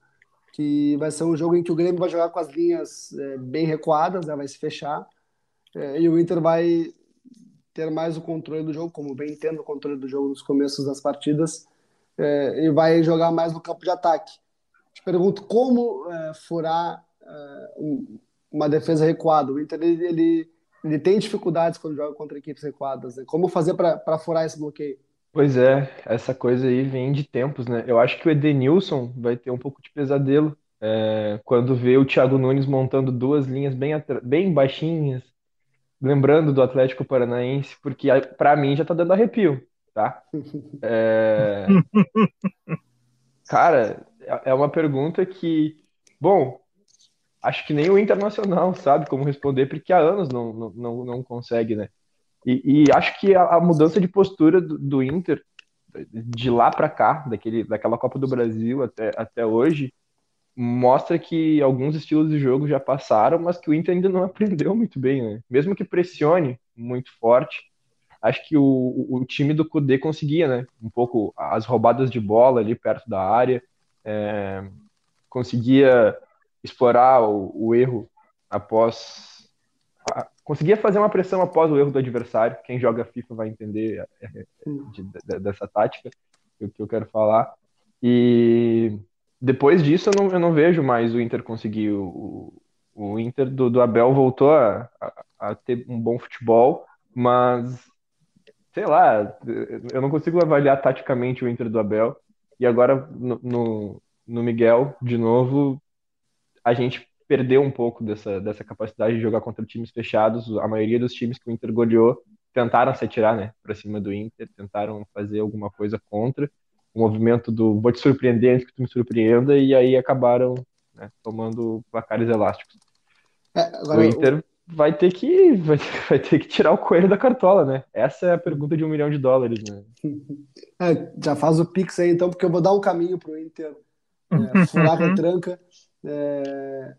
que 0.55 0.95
vai 0.95 1.11
ser 1.11 1.25
um 1.25 1.35
jogo 1.35 1.53
em 1.57 1.61
que 1.61 1.71
o 1.71 1.75
Grêmio 1.75 1.99
vai 1.99 2.07
jogar 2.07 2.29
com 2.29 2.39
as 2.39 2.47
linhas 2.47 3.11
é, 3.11 3.37
bem 3.37 3.65
recuadas, 3.65 4.25
né, 4.25 4.33
vai 4.37 4.47
se 4.47 4.57
fechar, 4.57 5.05
é, 5.75 5.99
e 5.99 6.07
o 6.07 6.17
Inter 6.17 6.39
vai 6.39 6.93
ter 7.73 7.91
mais 7.91 8.15
o 8.15 8.21
controle 8.21 8.63
do 8.63 8.71
jogo, 8.71 8.89
como 8.89 9.13
bem 9.13 9.35
tendo 9.35 9.59
o 9.59 9.65
controle 9.65 9.99
do 9.99 10.07
jogo 10.07 10.29
nos 10.29 10.41
começos 10.41 10.85
das 10.85 11.01
partidas, 11.01 11.67
é, 12.17 12.63
e 12.63 12.71
vai 12.71 13.03
jogar 13.03 13.33
mais 13.33 13.51
no 13.51 13.59
campo 13.59 13.81
de 13.81 13.89
ataque. 13.89 14.31
Te 14.93 15.03
pergunto 15.03 15.43
como 15.43 16.09
é, 16.09 16.33
furar 16.47 17.05
é, 17.21 17.69
uma 18.49 18.69
defesa 18.69 19.03
recuada. 19.03 19.51
O 19.51 19.59
Inter 19.59 19.77
ele, 19.83 20.05
ele, 20.05 20.51
ele, 20.85 20.99
tem 20.99 21.19
dificuldades 21.19 21.77
quando 21.77 21.97
joga 21.97 22.15
contra 22.15 22.37
equipes 22.37 22.63
recuadas. 22.63 23.17
Né? 23.17 23.25
Como 23.27 23.49
fazer 23.49 23.73
para 23.73 24.17
furar 24.19 24.45
esse 24.45 24.57
bloqueio? 24.57 24.97
Pois 25.35 25.57
é, 25.57 25.91
essa 26.05 26.33
coisa 26.33 26.65
aí 26.67 26.83
vem 26.83 27.11
de 27.11 27.25
tempos, 27.25 27.67
né? 27.67 27.83
Eu 27.87 27.99
acho 27.99 28.17
que 28.19 28.27
o 28.27 28.31
Edenilson 28.31 29.11
vai 29.17 29.35
ter 29.35 29.51
um 29.51 29.57
pouco 29.57 29.81
de 29.81 29.91
pesadelo 29.91 30.57
é, 30.79 31.41
quando 31.43 31.75
vê 31.75 31.97
o 31.97 32.05
Thiago 32.05 32.37
Nunes 32.37 32.65
montando 32.65 33.11
duas 33.11 33.45
linhas 33.45 33.75
bem, 33.75 33.91
bem 34.23 34.53
baixinhas, 34.53 35.23
lembrando 36.01 36.53
do 36.53 36.61
Atlético 36.63 37.05
Paranaense, 37.05 37.77
porque 37.83 38.09
para 38.37 38.55
mim 38.57 38.75
já 38.75 38.85
tá 38.85 38.93
dando 38.93 39.13
arrepio, 39.13 39.61
tá? 39.93 40.23
É... 40.81 41.75
Cara, 43.47 44.05
é, 44.21 44.49
é 44.51 44.53
uma 44.53 44.69
pergunta 44.71 45.25
que, 45.25 45.77
bom, 46.19 46.59
acho 47.41 47.65
que 47.67 47.73
nem 47.73 47.89
o 47.89 47.99
Internacional 47.99 48.75
sabe 48.75 49.07
como 49.09 49.25
responder, 49.25 49.67
porque 49.67 49.93
há 49.93 49.99
anos 49.99 50.29
não, 50.29 50.53
não, 50.53 50.71
não, 50.71 51.05
não 51.05 51.23
consegue, 51.23 51.75
né? 51.75 51.89
E, 52.45 52.83
e 52.83 52.91
acho 52.93 53.19
que 53.19 53.33
a, 53.33 53.55
a, 53.55 53.59
mudança 53.59 53.99
de 53.99 54.07
postura 54.07 54.61
do, 54.61 54.77
do 54.77 55.01
Inter, 55.01 55.43
de 56.13 56.49
lá 56.49 56.69
para 56.69 56.89
cá, 56.89 57.25
daquele, 57.27 57.63
daquela 57.63 57.97
Copa 57.97 58.19
do 58.19 58.27
Brasil 58.27 58.83
até, 58.83 59.11
até 59.17 59.45
hoje, 59.45 59.91
mostra 60.55 61.17
que 61.17 61.61
alguns 61.61 61.95
estilos 61.95 62.29
de 62.29 62.39
jogo 62.39 62.67
já 62.67 62.79
passaram, 62.79 63.39
mas 63.39 63.57
que 63.57 63.69
o 63.69 63.73
Inter 63.73 63.95
ainda 63.95 64.09
não 64.09 64.23
aprendeu 64.23 64.75
muito 64.75 64.99
bem, 64.99 65.21
né? 65.21 65.41
Mesmo 65.49 65.75
que 65.75 65.83
pressione 65.83 66.59
muito 66.75 67.11
forte, 67.19 67.63
acho 68.21 68.47
que 68.47 68.55
o, 68.55 69.07
o 69.09 69.25
time 69.25 69.53
do 69.53 69.67
Kudê 69.67 69.97
conseguia, 69.97 70.47
né? 70.47 70.65
Um 70.81 70.89
pouco 70.89 71.33
as 71.35 71.65
roubadas 71.65 72.11
de 72.11 72.19
bola 72.19 72.61
ali 72.61 72.75
perto 72.75 73.09
da 73.09 73.21
área, 73.21 73.61
é, 74.03 74.63
conseguia 75.29 76.15
explorar 76.63 77.21
o, 77.21 77.51
o 77.53 77.75
erro 77.75 78.09
após 78.49 79.34
conseguia 80.43 80.77
fazer 80.77 80.99
uma 80.99 81.09
pressão 81.09 81.41
após 81.41 81.71
o 81.71 81.77
erro 81.77 81.91
do 81.91 81.99
adversário. 81.99 82.57
Quem 82.63 82.79
joga 82.79 83.05
FIFA 83.05 83.35
vai 83.35 83.47
entender 83.49 83.99
é, 84.21 84.25
é, 84.25 84.39
é, 84.39 84.45
de, 84.91 85.03
de, 85.03 85.39
dessa 85.39 85.67
tática 85.67 86.09
o 86.59 86.69
que 86.69 86.81
eu 86.81 86.87
quero 86.87 87.05
falar. 87.07 87.53
E 88.01 88.97
depois 89.41 89.83
disso 89.83 90.09
eu 90.09 90.13
não, 90.15 90.31
eu 90.31 90.39
não 90.39 90.53
vejo 90.53 90.81
mais 90.81 91.13
o 91.13 91.19
Inter 91.19 91.43
conseguir. 91.43 91.91
O, 91.91 92.53
o 92.93 93.19
Inter 93.19 93.49
do, 93.49 93.69
do 93.69 93.81
Abel 93.81 94.13
voltou 94.13 94.51
a, 94.51 94.89
a, 95.01 95.23
a, 95.39 95.55
ter 95.55 95.85
um 95.89 95.99
bom 95.99 96.17
futebol, 96.17 96.85
mas 97.13 97.89
sei 98.73 98.85
lá, 98.85 99.37
eu 99.93 100.01
não 100.01 100.09
consigo 100.09 100.41
avaliar 100.43 100.81
taticamente 100.81 101.43
o 101.43 101.49
Inter 101.49 101.69
do 101.69 101.79
Abel. 101.79 102.15
E 102.59 102.65
agora 102.65 103.07
no, 103.11 103.39
no, 103.43 104.01
no 104.25 104.43
Miguel, 104.43 104.95
de 105.01 105.17
novo, 105.17 105.81
a 106.63 106.73
gente 106.73 107.07
perdeu 107.27 107.61
um 107.61 107.71
pouco 107.71 108.03
dessa, 108.03 108.39
dessa 108.39 108.63
capacidade 108.63 109.15
de 109.15 109.21
jogar 109.21 109.41
contra 109.41 109.65
times 109.65 109.91
fechados. 109.91 110.57
A 110.59 110.67
maioria 110.67 110.99
dos 110.99 111.13
times 111.13 111.37
que 111.37 111.49
o 111.49 111.51
Inter 111.51 111.71
goleou 111.73 112.21
tentaram 112.53 112.95
se 112.95 113.03
atirar 113.03 113.35
né, 113.35 113.51
para 113.61 113.75
cima 113.75 113.99
do 113.99 114.13
Inter, 114.13 114.49
tentaram 114.55 115.05
fazer 115.13 115.39
alguma 115.39 115.69
coisa 115.69 116.01
contra. 116.09 116.49
O 116.93 116.99
movimento 116.99 117.51
do 117.51 117.79
vou 117.81 117.91
te 117.91 117.99
surpreender 117.99 118.55
antes 118.55 118.65
que 118.65 118.73
tu 118.73 118.81
me 118.81 118.87
surpreenda, 118.87 119.57
e 119.57 119.75
aí 119.75 119.97
acabaram 119.97 120.55
né, 120.93 121.09
tomando 121.21 121.83
placares 121.91 122.29
elásticos. 122.29 122.77
É, 123.53 123.61
agora, 123.77 123.99
o 123.99 124.03
Inter 124.05 124.37
o... 124.37 124.43
vai 124.67 124.97
ter 124.97 125.11
que 125.11 125.51
vai, 125.57 125.77
vai, 126.09 126.19
ter 126.19 126.39
que 126.39 126.47
tirar 126.47 126.71
o 126.71 126.77
coelho 126.77 127.09
da 127.09 127.17
cartola, 127.17 127.65
né? 127.65 127.83
Essa 127.93 128.27
é 128.27 128.33
a 128.33 128.37
pergunta 128.37 128.77
de 128.77 128.85
um 128.85 128.89
milhão 128.89 129.09
de 129.09 129.17
dólares, 129.17 129.61
né? 129.69 129.83
É, 130.77 131.09
já 131.23 131.37
faz 131.37 131.57
o 131.57 131.65
pix 131.65 131.97
aí 131.99 132.09
então, 132.09 132.29
porque 132.29 132.43
eu 132.43 132.49
vou 132.49 132.59
dar 132.59 132.73
um 132.73 132.81
caminho 132.81 133.17
para 133.17 133.31
o 133.31 133.37
Inter 133.37 133.73
é, 134.29 134.65
furar 134.65 135.01
a 135.01 135.15
tranca. 135.15 135.57
É, 136.03 136.95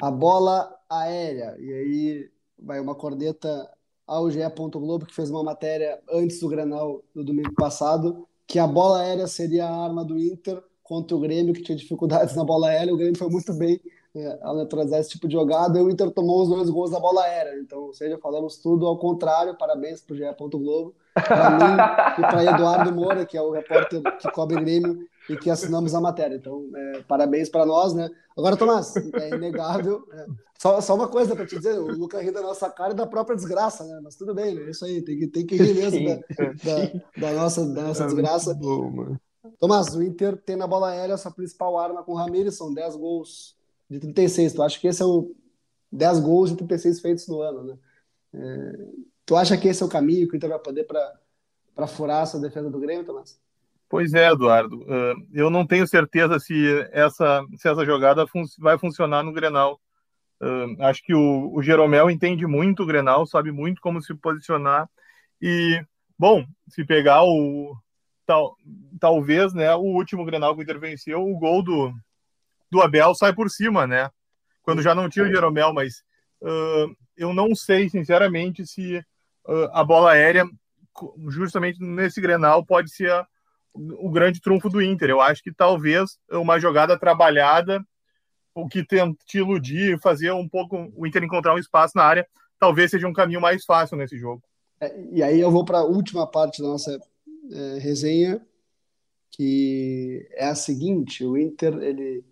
a 0.00 0.10
bola 0.10 0.74
aérea. 0.88 1.56
E 1.58 1.72
aí 1.72 2.30
vai 2.58 2.80
uma 2.80 2.94
corneta 2.94 3.70
ao 4.06 4.30
GE. 4.30 4.40
Globo, 4.72 5.06
que 5.06 5.14
fez 5.14 5.30
uma 5.30 5.42
matéria 5.42 6.00
antes 6.10 6.40
do 6.40 6.48
Granal 6.48 7.02
do 7.14 7.24
domingo 7.24 7.54
passado, 7.54 8.26
que 8.46 8.58
a 8.58 8.66
bola 8.66 9.00
aérea 9.00 9.26
seria 9.26 9.66
a 9.66 9.84
arma 9.84 10.04
do 10.04 10.18
Inter 10.18 10.62
contra 10.82 11.16
o 11.16 11.20
Grêmio, 11.20 11.54
que 11.54 11.62
tinha 11.62 11.76
dificuldades 11.76 12.36
na 12.36 12.44
bola 12.44 12.68
aérea. 12.68 12.92
O 12.92 12.96
Grêmio 12.96 13.16
foi 13.16 13.28
muito 13.28 13.52
bem 13.54 13.80
é, 14.14 14.38
ao 14.42 14.54
neutralizar 14.56 15.00
esse 15.00 15.10
tipo 15.10 15.26
de 15.26 15.32
jogada, 15.32 15.78
e 15.78 15.82
o 15.82 15.90
Inter 15.90 16.10
tomou 16.10 16.42
os 16.42 16.48
dois 16.48 16.68
gols 16.68 16.90
da 16.90 17.00
bola 17.00 17.22
aérea. 17.22 17.58
Então, 17.58 17.84
ou 17.84 17.94
seja, 17.94 18.18
falamos 18.18 18.58
tudo 18.58 18.86
ao 18.86 18.98
contrário. 18.98 19.56
Parabéns 19.56 20.00
para 20.02 20.14
o 20.14 20.16
GE. 20.16 20.24
Globo, 20.38 20.94
para 21.14 21.50
mim 21.50 21.74
e 22.18 22.20
para 22.20 22.44
Eduardo 22.44 22.92
Moura, 22.92 23.24
que 23.24 23.36
é 23.36 23.42
o 23.42 23.50
repórter 23.50 24.02
que 24.18 24.30
cobre 24.30 24.60
Grêmio 24.60 25.06
e 25.30 25.36
que 25.36 25.50
assinamos 25.50 25.94
a 25.94 26.00
matéria. 26.00 26.36
Então, 26.36 26.68
é, 26.74 27.02
parabéns 27.02 27.48
para 27.48 27.64
nós, 27.64 27.94
né? 27.94 28.10
Agora, 28.36 28.56
Tomás, 28.56 28.94
é 28.96 29.34
inegável. 29.34 30.06
É, 30.12 30.26
só, 30.58 30.80
só 30.80 30.94
uma 30.94 31.08
coisa 31.08 31.34
para 31.34 31.46
te 31.46 31.56
dizer: 31.56 31.78
o 31.78 31.86
Lucas 31.86 32.22
ri 32.22 32.30
da 32.30 32.42
nossa 32.42 32.70
cara 32.70 32.92
e 32.92 32.96
da 32.96 33.06
própria 33.06 33.36
desgraça, 33.36 33.84
né? 33.84 34.00
Mas 34.02 34.16
tudo 34.16 34.34
bem, 34.34 34.54
né? 34.54 34.70
Isso 34.70 34.84
aí, 34.84 35.02
tem 35.02 35.18
que, 35.18 35.26
tem 35.28 35.46
que 35.46 35.56
rir 35.56 35.74
mesmo 35.74 36.06
da, 36.06 36.16
da, 36.16 37.00
da, 37.16 37.32
nossa, 37.32 37.66
da 37.66 37.82
nossa 37.82 38.04
é 38.04 38.06
desgraça. 38.06 38.54
Bom, 38.54 39.16
Tomás, 39.58 39.94
o 39.94 40.02
Inter 40.02 40.36
tem 40.36 40.56
na 40.56 40.66
bola 40.66 40.90
aérea 40.90 41.14
essa 41.14 41.30
principal 41.30 41.78
arma 41.78 42.02
com 42.02 42.12
o 42.12 42.16
Ramires, 42.16 42.56
são 42.56 42.72
10 42.72 42.96
gols 42.96 43.56
de 43.88 44.00
36. 44.00 44.52
Tu 44.52 44.62
acha 44.62 44.80
que 44.80 44.88
esse 44.88 45.02
é 45.02 45.04
o 45.04 45.34
10 45.92 46.20
gols 46.20 46.50
de 46.50 46.56
36 46.56 47.00
feitos 47.00 47.28
no 47.28 47.40
ano, 47.40 47.62
né? 47.64 47.78
É, 48.32 48.88
tu 49.24 49.36
acha 49.36 49.56
que 49.56 49.68
esse 49.68 49.82
é 49.82 49.86
o 49.86 49.88
caminho 49.88 50.26
que 50.26 50.34
o 50.34 50.36
Inter 50.36 50.50
vai 50.50 50.58
poder 50.58 50.84
para 50.84 51.86
furar 51.86 52.22
essa 52.22 52.38
defesa 52.40 52.70
do 52.70 52.80
Grêmio, 52.80 53.04
Tomás? 53.04 53.38
Pois 53.94 54.12
é, 54.12 54.28
Eduardo. 54.28 54.80
Uh, 54.80 55.24
eu 55.32 55.48
não 55.48 55.64
tenho 55.64 55.86
certeza 55.86 56.40
se 56.40 56.84
essa, 56.90 57.46
se 57.56 57.68
essa 57.68 57.86
jogada 57.86 58.26
fun 58.26 58.42
vai 58.58 58.76
funcionar 58.76 59.22
no 59.22 59.32
Grenal. 59.32 59.80
Uh, 60.42 60.82
acho 60.82 61.00
que 61.00 61.14
o, 61.14 61.54
o 61.54 61.62
Jeromel 61.62 62.10
entende 62.10 62.44
muito 62.44 62.82
o 62.82 62.86
Grenal, 62.86 63.24
sabe 63.24 63.52
muito 63.52 63.80
como 63.80 64.02
se 64.02 64.12
posicionar. 64.12 64.90
E, 65.40 65.80
bom, 66.18 66.44
se 66.66 66.84
pegar 66.84 67.22
o. 67.22 67.76
Tal, 68.26 68.56
talvez, 68.98 69.54
né, 69.54 69.72
o 69.76 69.82
último 69.82 70.24
Grenal 70.24 70.56
que 70.56 70.62
intervenceu, 70.64 71.22
o 71.22 71.38
gol 71.38 71.62
do, 71.62 71.94
do 72.72 72.82
Abel 72.82 73.14
sai 73.14 73.32
por 73.32 73.48
cima, 73.48 73.86
né? 73.86 74.10
Quando 74.64 74.82
já 74.82 74.92
não 74.92 75.08
tinha 75.08 75.24
o 75.24 75.28
Jeromel, 75.28 75.72
mas 75.72 76.02
uh, 76.42 76.92
eu 77.16 77.32
não 77.32 77.54
sei, 77.54 77.88
sinceramente, 77.88 78.66
se 78.66 79.00
a 79.72 79.84
bola 79.84 80.14
aérea, 80.14 80.44
justamente 81.28 81.78
nesse 81.80 82.20
Grenal, 82.20 82.66
pode 82.66 82.90
ser 82.90 83.12
a, 83.12 83.24
o 83.74 84.10
grande 84.10 84.40
trunfo 84.40 84.68
do 84.68 84.80
Inter. 84.80 85.10
Eu 85.10 85.20
acho 85.20 85.42
que 85.42 85.52
talvez 85.52 86.18
uma 86.30 86.58
jogada 86.58 86.98
trabalhada, 86.98 87.84
o 88.54 88.68
que 88.68 88.86
tente 88.86 89.38
iludir, 89.38 89.98
fazer 90.00 90.32
um 90.32 90.48
pouco 90.48 90.92
o 90.96 91.06
Inter 91.06 91.24
encontrar 91.24 91.54
um 91.54 91.58
espaço 91.58 91.96
na 91.96 92.04
área, 92.04 92.26
talvez 92.58 92.90
seja 92.90 93.08
um 93.08 93.12
caminho 93.12 93.40
mais 93.40 93.64
fácil 93.64 93.96
nesse 93.96 94.16
jogo. 94.16 94.42
É, 94.80 94.94
e 95.12 95.22
aí 95.22 95.40
eu 95.40 95.50
vou 95.50 95.64
para 95.64 95.78
a 95.78 95.84
última 95.84 96.26
parte 96.26 96.62
da 96.62 96.68
nossa 96.68 96.98
é, 97.50 97.78
resenha, 97.78 98.40
que 99.30 100.26
é 100.32 100.46
a 100.46 100.54
seguinte: 100.54 101.24
o 101.24 101.36
Inter, 101.36 101.74
ele 101.82 102.24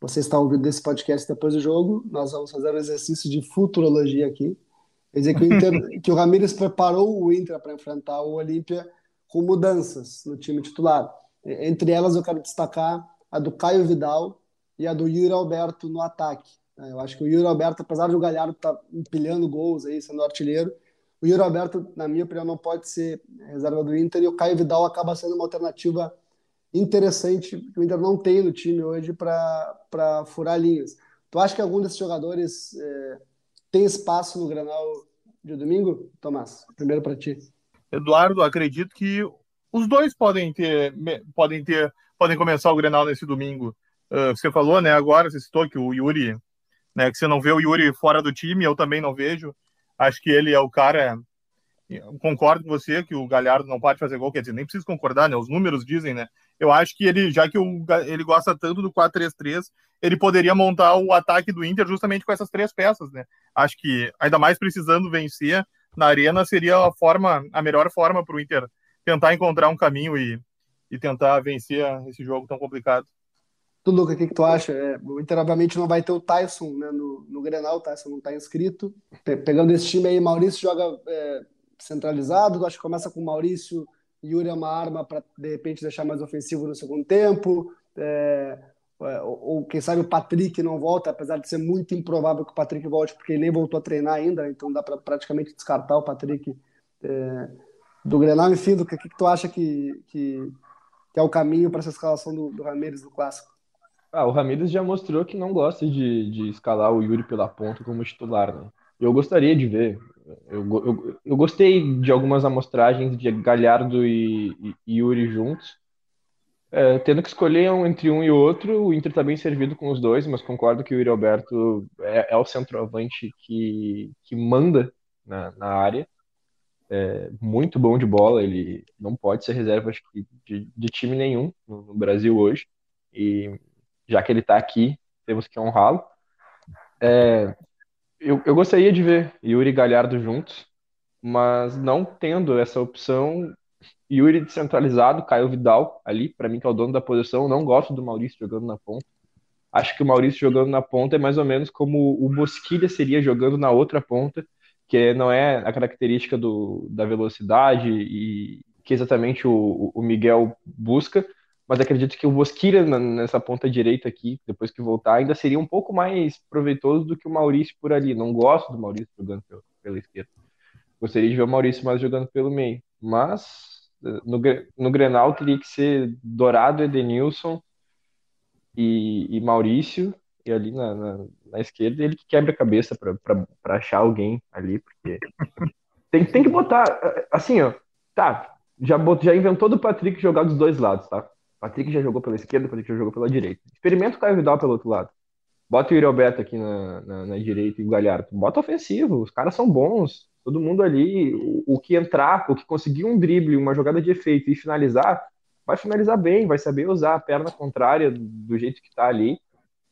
você 0.00 0.20
está 0.20 0.38
ouvindo 0.38 0.68
esse 0.68 0.82
podcast 0.82 1.26
depois 1.26 1.54
do 1.54 1.60
jogo, 1.60 2.04
nós 2.10 2.30
vamos 2.32 2.50
fazer 2.50 2.70
um 2.70 2.76
exercício 2.76 3.30
de 3.30 3.42
futurologia 3.42 4.26
aqui. 4.26 4.56
Quer 5.12 5.20
dizer 5.20 5.34
que 5.34 5.42
o, 5.42 5.46
Inter, 5.46 5.72
que 6.02 6.12
o 6.12 6.14
Ramires 6.14 6.52
preparou 6.52 7.22
o 7.22 7.32
Inter 7.32 7.58
para 7.60 7.72
enfrentar 7.72 8.20
o 8.20 8.34
Olímpia 8.34 8.86
com 9.28 9.42
mudanças 9.42 10.24
no 10.24 10.36
time 10.36 10.62
titular. 10.62 11.12
Entre 11.44 11.92
elas, 11.92 12.16
eu 12.16 12.22
quero 12.22 12.40
destacar 12.40 13.06
a 13.30 13.38
do 13.38 13.52
Caio 13.52 13.86
Vidal 13.86 14.40
e 14.78 14.86
a 14.86 14.94
do 14.94 15.08
Yuri 15.08 15.32
Alberto 15.32 15.88
no 15.88 16.00
ataque. 16.00 16.50
Eu 16.76 17.00
acho 17.00 17.16
que 17.16 17.24
o 17.24 17.26
Yuri 17.26 17.46
Alberto, 17.46 17.82
apesar 17.82 18.08
de 18.08 18.14
o 18.14 18.20
Galhardo 18.20 18.52
estar 18.52 18.74
tá 18.74 18.80
empilhando 18.92 19.48
gols 19.48 19.86
aí, 19.86 20.00
sendo 20.02 20.22
artilheiro, 20.22 20.72
o 21.20 21.26
Yuri 21.26 21.42
Alberto, 21.42 21.90
na 21.96 22.06
minha 22.06 22.24
opinião, 22.24 22.44
não 22.44 22.56
pode 22.56 22.88
ser 22.88 23.22
reserva 23.48 23.82
do 23.82 23.96
Inter 23.96 24.22
e 24.22 24.28
o 24.28 24.36
Caio 24.36 24.56
Vidal 24.56 24.84
acaba 24.84 25.16
sendo 25.16 25.34
uma 25.34 25.44
alternativa 25.44 26.14
interessante 26.74 27.58
que 27.58 27.80
o 27.80 27.82
Inter 27.82 27.98
não 27.98 28.18
tem 28.18 28.42
no 28.42 28.52
time 28.52 28.82
hoje 28.82 29.12
para 29.12 30.24
furar 30.26 30.60
linhas. 30.60 30.96
Tu 31.30 31.38
acha 31.38 31.54
que 31.54 31.62
algum 31.62 31.80
desses 31.80 31.96
jogadores 31.96 32.74
é, 32.74 33.18
tem 33.70 33.84
espaço 33.84 34.38
no 34.38 34.48
Granal 34.48 34.84
de 35.42 35.56
domingo, 35.56 36.10
Tomás? 36.20 36.66
Primeiro 36.76 37.02
para 37.02 37.16
ti. 37.16 37.38
Eduardo, 37.90 38.42
acredito 38.42 38.94
que 38.94 39.22
os 39.72 39.88
dois 39.88 40.14
podem 40.14 40.52
ter, 40.52 40.94
podem 41.34 41.62
ter, 41.62 41.92
podem 42.18 42.36
começar 42.36 42.72
o 42.72 42.76
Grenal 42.76 43.04
nesse 43.04 43.26
domingo. 43.26 43.76
Uh, 44.10 44.36
você 44.36 44.50
falou, 44.50 44.80
né? 44.80 44.92
Agora 44.92 45.30
você 45.30 45.40
citou 45.40 45.68
que 45.68 45.78
o 45.78 45.92
Yuri, 45.92 46.36
né? 46.94 47.10
Que 47.10 47.18
você 47.18 47.26
não 47.26 47.40
vê 47.40 47.52
o 47.52 47.60
Yuri 47.60 47.92
fora 47.94 48.22
do 48.22 48.32
time, 48.32 48.64
eu 48.64 48.74
também 48.74 49.00
não 49.00 49.14
vejo. 49.14 49.54
Acho 49.98 50.20
que 50.20 50.30
ele 50.30 50.52
é 50.52 50.58
o 50.58 50.70
cara. 50.70 51.18
Concordo 52.18 52.64
com 52.64 52.70
você 52.70 53.02
que 53.04 53.14
o 53.14 53.28
Galhardo 53.28 53.68
não 53.68 53.78
pode 53.78 53.98
fazer 53.98 54.18
gol, 54.18 54.32
quer 54.32 54.40
dizer, 54.40 54.52
nem 54.52 54.64
preciso 54.64 54.84
concordar, 54.84 55.28
né? 55.28 55.36
Os 55.36 55.48
números 55.48 55.84
dizem, 55.84 56.14
né? 56.14 56.26
Eu 56.58 56.72
acho 56.72 56.96
que 56.96 57.04
ele, 57.04 57.30
já 57.30 57.48
que 57.48 57.58
o, 57.58 57.84
ele 58.06 58.24
gosta 58.24 58.58
tanto 58.58 58.82
do 58.82 58.92
4-3-3, 58.92 59.70
ele 60.02 60.16
poderia 60.16 60.54
montar 60.54 60.96
o 60.96 61.12
ataque 61.12 61.52
do 61.52 61.64
Inter 61.64 61.86
justamente 61.86 62.24
com 62.24 62.32
essas 62.32 62.50
três 62.50 62.72
peças, 62.72 63.10
né? 63.12 63.24
Acho 63.54 63.76
que 63.78 64.12
ainda 64.18 64.38
mais 64.38 64.58
precisando 64.58 65.10
vencer 65.10 65.64
na 65.96 66.06
arena 66.06 66.44
seria 66.44 66.76
a 66.76 66.92
forma, 66.92 67.44
a 67.52 67.62
melhor 67.62 67.90
forma 67.90 68.24
para 68.24 68.36
o 68.36 68.40
Inter 68.40 68.66
tentar 69.04 69.32
encontrar 69.32 69.68
um 69.68 69.76
caminho 69.76 70.16
e, 70.16 70.40
e 70.90 70.98
tentar 70.98 71.40
vencer 71.40 71.84
esse 72.08 72.24
jogo 72.24 72.46
tão 72.46 72.58
complicado. 72.58 73.06
Tu, 73.84 73.92
Luca, 73.92 74.14
o 74.14 74.16
que, 74.16 74.26
que 74.26 74.34
tu 74.34 74.44
acha? 74.44 74.72
É, 74.72 74.98
o 75.00 75.20
Inter, 75.20 75.38
obviamente, 75.38 75.78
não 75.78 75.86
vai 75.86 76.02
ter 76.02 76.10
o 76.10 76.20
Tyson 76.20 76.72
né, 76.72 76.90
no, 76.90 77.24
no 77.28 77.40
Grenal, 77.40 77.76
o 77.76 77.80
Tyson 77.80 78.08
não 78.10 78.18
está 78.18 78.34
inscrito. 78.34 78.92
Pe 79.24 79.36
pegando 79.36 79.72
esse 79.72 79.86
time 79.86 80.08
aí, 80.08 80.18
Maurício 80.18 80.60
joga 80.60 81.00
é, 81.06 81.46
centralizado, 81.78 82.66
acho 82.66 82.76
que 82.76 82.82
começa 82.82 83.10
com 83.10 83.22
Maurício, 83.22 83.86
Yuri 84.24 84.48
é 84.48 84.52
uma 84.52 84.68
arma 84.68 85.04
para, 85.04 85.22
de 85.38 85.48
repente, 85.50 85.82
deixar 85.82 86.04
mais 86.04 86.20
ofensivo 86.20 86.66
no 86.66 86.74
segundo 86.74 87.04
tempo. 87.04 87.72
É, 87.96 88.58
ou, 88.98 89.40
ou, 89.42 89.64
quem 89.66 89.80
sabe 89.80 90.00
o 90.00 90.08
Patrick 90.08 90.62
não 90.62 90.78
volta, 90.78 91.10
apesar 91.10 91.38
de 91.38 91.48
ser 91.48 91.58
muito 91.58 91.94
improvável 91.94 92.44
que 92.44 92.52
o 92.52 92.54
Patrick 92.54 92.86
volte, 92.88 93.14
porque 93.14 93.32
ele 93.32 93.42
nem 93.42 93.50
voltou 93.50 93.78
a 93.78 93.82
treinar 93.82 94.14
ainda, 94.14 94.48
então 94.48 94.72
dá 94.72 94.82
para 94.82 94.96
praticamente 94.96 95.54
descartar 95.54 95.98
o 95.98 96.02
Patrick 96.02 96.56
é, 97.02 97.48
do 98.04 98.18
Grenal. 98.18 98.50
Enfim, 98.50 98.74
do 98.74 98.86
que, 98.86 98.96
que 98.96 99.08
tu 99.16 99.26
acha 99.26 99.48
que, 99.48 100.02
que, 100.06 100.52
que 101.12 101.20
é 101.20 101.22
o 101.22 101.28
caminho 101.28 101.70
para 101.70 101.80
essa 101.80 101.90
escalação 101.90 102.34
do, 102.34 102.50
do 102.50 102.62
Ramires 102.62 103.02
do 103.02 103.10
Clássico? 103.10 103.54
Ah, 104.10 104.24
o 104.24 104.30
Ramires 104.30 104.70
já 104.70 104.82
mostrou 104.82 105.24
que 105.24 105.36
não 105.36 105.52
gosta 105.52 105.86
de, 105.86 106.30
de 106.30 106.48
escalar 106.48 106.90
o 106.90 107.02
Yuri 107.02 107.22
pela 107.24 107.48
ponta 107.48 107.84
como 107.84 108.02
titular, 108.02 108.54
né? 108.54 108.68
Eu 108.98 109.12
gostaria 109.12 109.54
de 109.54 109.66
ver. 109.66 109.98
Eu, 110.48 110.62
eu, 110.62 111.20
eu 111.24 111.36
gostei 111.36 112.00
de 112.00 112.10
algumas 112.10 112.44
amostragens 112.44 113.16
de 113.16 113.30
Galhardo 113.30 114.06
e, 114.06 114.74
e 114.86 114.98
Yuri 114.98 115.28
juntos. 115.28 115.76
É, 116.76 116.98
tendo 116.98 117.22
que 117.22 117.28
escolher 117.28 117.72
um, 117.72 117.86
entre 117.86 118.10
um 118.10 118.22
e 118.22 118.30
outro, 118.30 118.84
o 118.84 118.92
Inter 118.92 119.10
está 119.10 119.22
bem 119.22 119.34
servido 119.34 119.74
com 119.74 119.90
os 119.90 119.98
dois, 119.98 120.26
mas 120.26 120.42
concordo 120.42 120.84
que 120.84 120.94
o 120.94 120.98
Yuri 120.98 121.08
Alberto 121.08 121.86
é, 122.02 122.34
é 122.34 122.36
o 122.36 122.44
centroavante 122.44 123.32
que, 123.38 124.12
que 124.22 124.36
manda 124.36 124.92
na, 125.24 125.52
na 125.52 125.68
área. 125.68 126.06
É 126.90 127.30
muito 127.40 127.78
bom 127.78 127.96
de 127.96 128.04
bola, 128.04 128.42
ele 128.42 128.84
não 129.00 129.16
pode 129.16 129.42
ser 129.42 129.54
reserva 129.54 129.88
acho 129.88 130.02
que, 130.12 130.26
de, 130.44 130.68
de 130.76 130.88
time 130.88 131.16
nenhum 131.16 131.50
no, 131.66 131.80
no 131.80 131.94
Brasil 131.94 132.36
hoje. 132.36 132.66
E 133.10 133.58
já 134.06 134.22
que 134.22 134.30
ele 134.30 134.40
está 134.40 134.58
aqui, 134.58 134.98
temos 135.24 135.48
que 135.48 135.58
honrá-lo. 135.58 136.04
É, 137.00 137.56
eu, 138.20 138.42
eu 138.44 138.54
gostaria 138.54 138.92
de 138.92 139.02
ver 139.02 139.32
Yuri 139.42 139.70
e 139.70 139.72
Galhardo 139.72 140.20
juntos, 140.20 140.66
mas 141.22 141.74
não 141.74 142.04
tendo 142.04 142.58
essa 142.58 142.82
opção, 142.82 143.50
Yuri 144.10 144.40
descentralizado, 144.40 145.24
Caio 145.24 145.48
Vidal 145.48 146.00
ali, 146.04 146.28
para 146.28 146.48
mim 146.48 146.60
que 146.60 146.66
é 146.66 146.70
o 146.70 146.72
dono 146.72 146.92
da 146.92 147.00
posição, 147.00 147.48
não 147.48 147.64
gosto 147.64 147.92
do 147.92 148.04
Maurício 148.04 148.38
jogando 148.38 148.66
na 148.66 148.76
ponta. 148.78 149.04
Acho 149.72 149.96
que 149.96 150.02
o 150.02 150.06
Maurício 150.06 150.40
jogando 150.40 150.70
na 150.70 150.80
ponta 150.80 151.16
é 151.16 151.18
mais 151.18 151.38
ou 151.38 151.44
menos 151.44 151.70
como 151.70 152.24
o 152.24 152.28
Bosquilha 152.28 152.88
seria 152.88 153.20
jogando 153.20 153.58
na 153.58 153.70
outra 153.70 154.00
ponta, 154.00 154.46
que 154.88 155.12
não 155.14 155.30
é 155.30 155.58
a 155.58 155.72
característica 155.72 156.38
do, 156.38 156.86
da 156.90 157.04
velocidade 157.04 157.90
e 157.90 158.60
que 158.84 158.94
exatamente 158.94 159.46
o, 159.46 159.90
o 159.92 160.00
Miguel 160.00 160.56
busca, 160.64 161.26
mas 161.68 161.80
acredito 161.80 162.16
que 162.16 162.26
o 162.26 162.30
Bosquilha 162.30 162.84
nessa 162.86 163.40
ponta 163.40 163.68
direita 163.68 164.08
aqui, 164.08 164.40
depois 164.46 164.70
que 164.70 164.80
voltar, 164.80 165.14
ainda 165.14 165.34
seria 165.34 165.58
um 165.58 165.66
pouco 165.66 165.92
mais 165.92 166.40
proveitoso 166.48 167.04
do 167.04 167.16
que 167.16 167.26
o 167.26 167.30
Maurício 167.30 167.74
por 167.80 167.92
ali. 167.92 168.14
Não 168.14 168.32
gosto 168.32 168.72
do 168.72 168.78
Maurício 168.78 169.08
jogando 169.18 169.42
pela 169.82 169.98
esquerda. 169.98 170.30
Gostaria 171.00 171.28
de 171.28 171.34
ver 171.34 171.42
o 171.42 171.48
Maurício 171.48 171.84
mais 171.84 172.00
jogando 172.00 172.28
pelo 172.28 172.50
meio. 172.50 172.80
Mas 173.02 173.75
no, 174.02 174.40
no 174.76 174.90
Grenal 174.90 175.34
teria 175.34 175.58
que 175.58 175.66
ser 175.66 176.16
Dourado, 176.22 176.82
Edenilson 176.82 177.60
e, 178.76 179.26
e 179.36 179.40
Maurício, 179.40 180.14
e 180.44 180.52
ali 180.52 180.70
na, 180.70 180.94
na, 180.94 181.24
na, 181.46 181.60
esquerda 181.60 182.04
ele 182.04 182.16
que 182.16 182.26
quebra 182.28 182.52
a 182.52 182.56
cabeça 182.56 182.96
para 182.96 183.76
achar 183.76 183.98
alguém 183.98 184.42
ali, 184.52 184.78
porque 184.78 185.18
tem, 186.10 186.24
tem 186.24 186.42
que 186.42 186.48
botar, 186.48 186.84
assim, 187.32 187.60
ó, 187.62 187.72
tá, 188.14 188.56
já, 188.80 188.98
bot, 188.98 189.24
já 189.24 189.34
inventou 189.34 189.68
do 189.68 189.78
Patrick 189.78 190.20
jogar 190.20 190.44
dos 190.44 190.56
dois 190.56 190.78
lados, 190.78 191.08
tá? 191.08 191.28
Patrick 191.58 191.90
já 191.90 192.02
jogou 192.02 192.20
pela 192.20 192.36
esquerda, 192.36 192.68
Patrick 192.68 192.88
já 192.88 192.96
jogou 192.96 193.12
pela 193.12 193.28
direita. 193.28 193.60
Experimenta 193.72 194.16
o 194.16 194.20
Caio 194.20 194.36
Vidal 194.36 194.58
pelo 194.58 194.72
outro 194.72 194.88
lado. 194.88 195.08
Bota 195.68 195.92
o 195.92 195.94
Yuri 195.94 196.06
Alberto 196.06 196.40
aqui 196.40 196.56
na, 196.56 197.00
na, 197.00 197.26
na, 197.26 197.38
direita 197.38 197.80
e 197.80 197.84
o 197.84 197.88
Galhardo. 197.88 198.28
Bota 198.30 198.60
ofensivo, 198.60 199.22
os 199.22 199.30
caras 199.30 199.54
são 199.54 199.68
bons. 199.68 200.28
Todo 200.46 200.60
mundo 200.60 200.80
ali, 200.80 201.34
o, 201.34 201.64
o, 201.66 201.80
que 201.80 201.96
entrar, 201.96 202.46
o 202.48 202.54
que 202.54 202.64
conseguir 202.64 203.04
um 203.04 203.18
drible, 203.18 203.56
uma 203.56 203.74
jogada 203.74 204.00
de 204.00 204.12
efeito 204.12 204.48
e 204.48 204.54
finalizar, 204.54 205.20
vai 205.66 205.76
finalizar 205.76 206.16
bem, 206.16 206.46
vai 206.46 206.56
saber 206.56 206.88
usar 206.88 207.16
a 207.16 207.18
perna 207.20 207.50
contrária 207.50 208.12
do 208.12 208.56
jeito 208.56 208.80
que 208.80 208.94
tá 208.94 209.08
ali. 209.08 209.40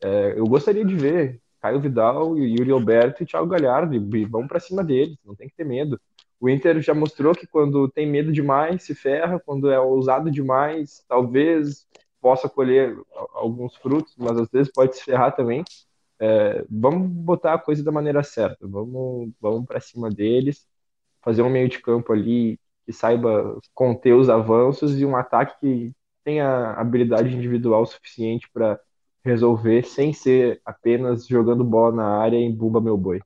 É, 0.01 0.35
eu 0.38 0.45
gostaria 0.45 0.85
de 0.85 0.95
ver 0.95 1.40
Caio 1.61 1.81
Vidal, 1.81 2.38
Yuri 2.38 2.71
Alberto 2.71 3.25
e 3.25 3.27
Thiago 3.27 3.49
Galhardo. 3.49 3.97
E 3.97 4.29
para 4.47 4.61
cima 4.61 4.85
deles, 4.85 5.19
não 5.25 5.35
tem 5.35 5.49
que 5.49 5.57
ter 5.57 5.64
medo. 5.64 6.01
O 6.38 6.49
Inter 6.49 6.81
já 6.81 6.95
mostrou 6.95 7.35
que 7.35 7.49
quando 7.49 7.88
tem 7.88 8.07
medo 8.07 8.31
demais, 8.31 8.85
se 8.85 8.95
ferra, 8.95 9.43
quando 9.45 9.69
é 9.69 9.81
ousado 9.81 10.31
demais, 10.31 11.05
talvez 11.09 11.85
possa 12.21 12.49
colher 12.49 12.97
alguns 13.33 13.75
frutos, 13.75 14.14
mas 14.17 14.38
às 14.38 14.49
vezes 14.49 14.73
pode 14.73 14.95
se 14.95 15.03
ferrar 15.03 15.35
também. 15.35 15.64
É, 16.20 16.64
vamos 16.70 17.09
botar 17.09 17.55
a 17.55 17.59
coisa 17.59 17.83
da 17.83 17.90
maneira 17.90 18.22
certa, 18.22 18.66
vamos, 18.66 19.31
vamos 19.40 19.66
para 19.66 19.81
cima 19.81 20.09
deles, 20.09 20.66
fazer 21.22 21.42
um 21.42 21.50
meio 21.50 21.68
de 21.68 21.81
campo 21.81 22.12
ali 22.12 22.59
que 22.87 22.92
saiba 22.92 23.59
conter 23.74 24.12
os 24.12 24.29
avanços 24.29 24.98
e 24.98 25.05
um 25.05 25.16
ataque 25.16 25.59
que 25.61 25.92
tenha 26.22 26.72
habilidade 26.72 27.35
individual 27.35 27.85
suficiente 27.87 28.48
para 28.53 28.79
resolver 29.24 29.85
sem 29.85 30.12
ser 30.12 30.61
apenas 30.64 31.27
jogando 31.27 31.64
bola 31.64 31.96
na 31.96 32.18
área 32.18 32.37
em 32.37 32.55
buba 32.55 32.81
meu 32.81 32.96
boi. 32.96 33.20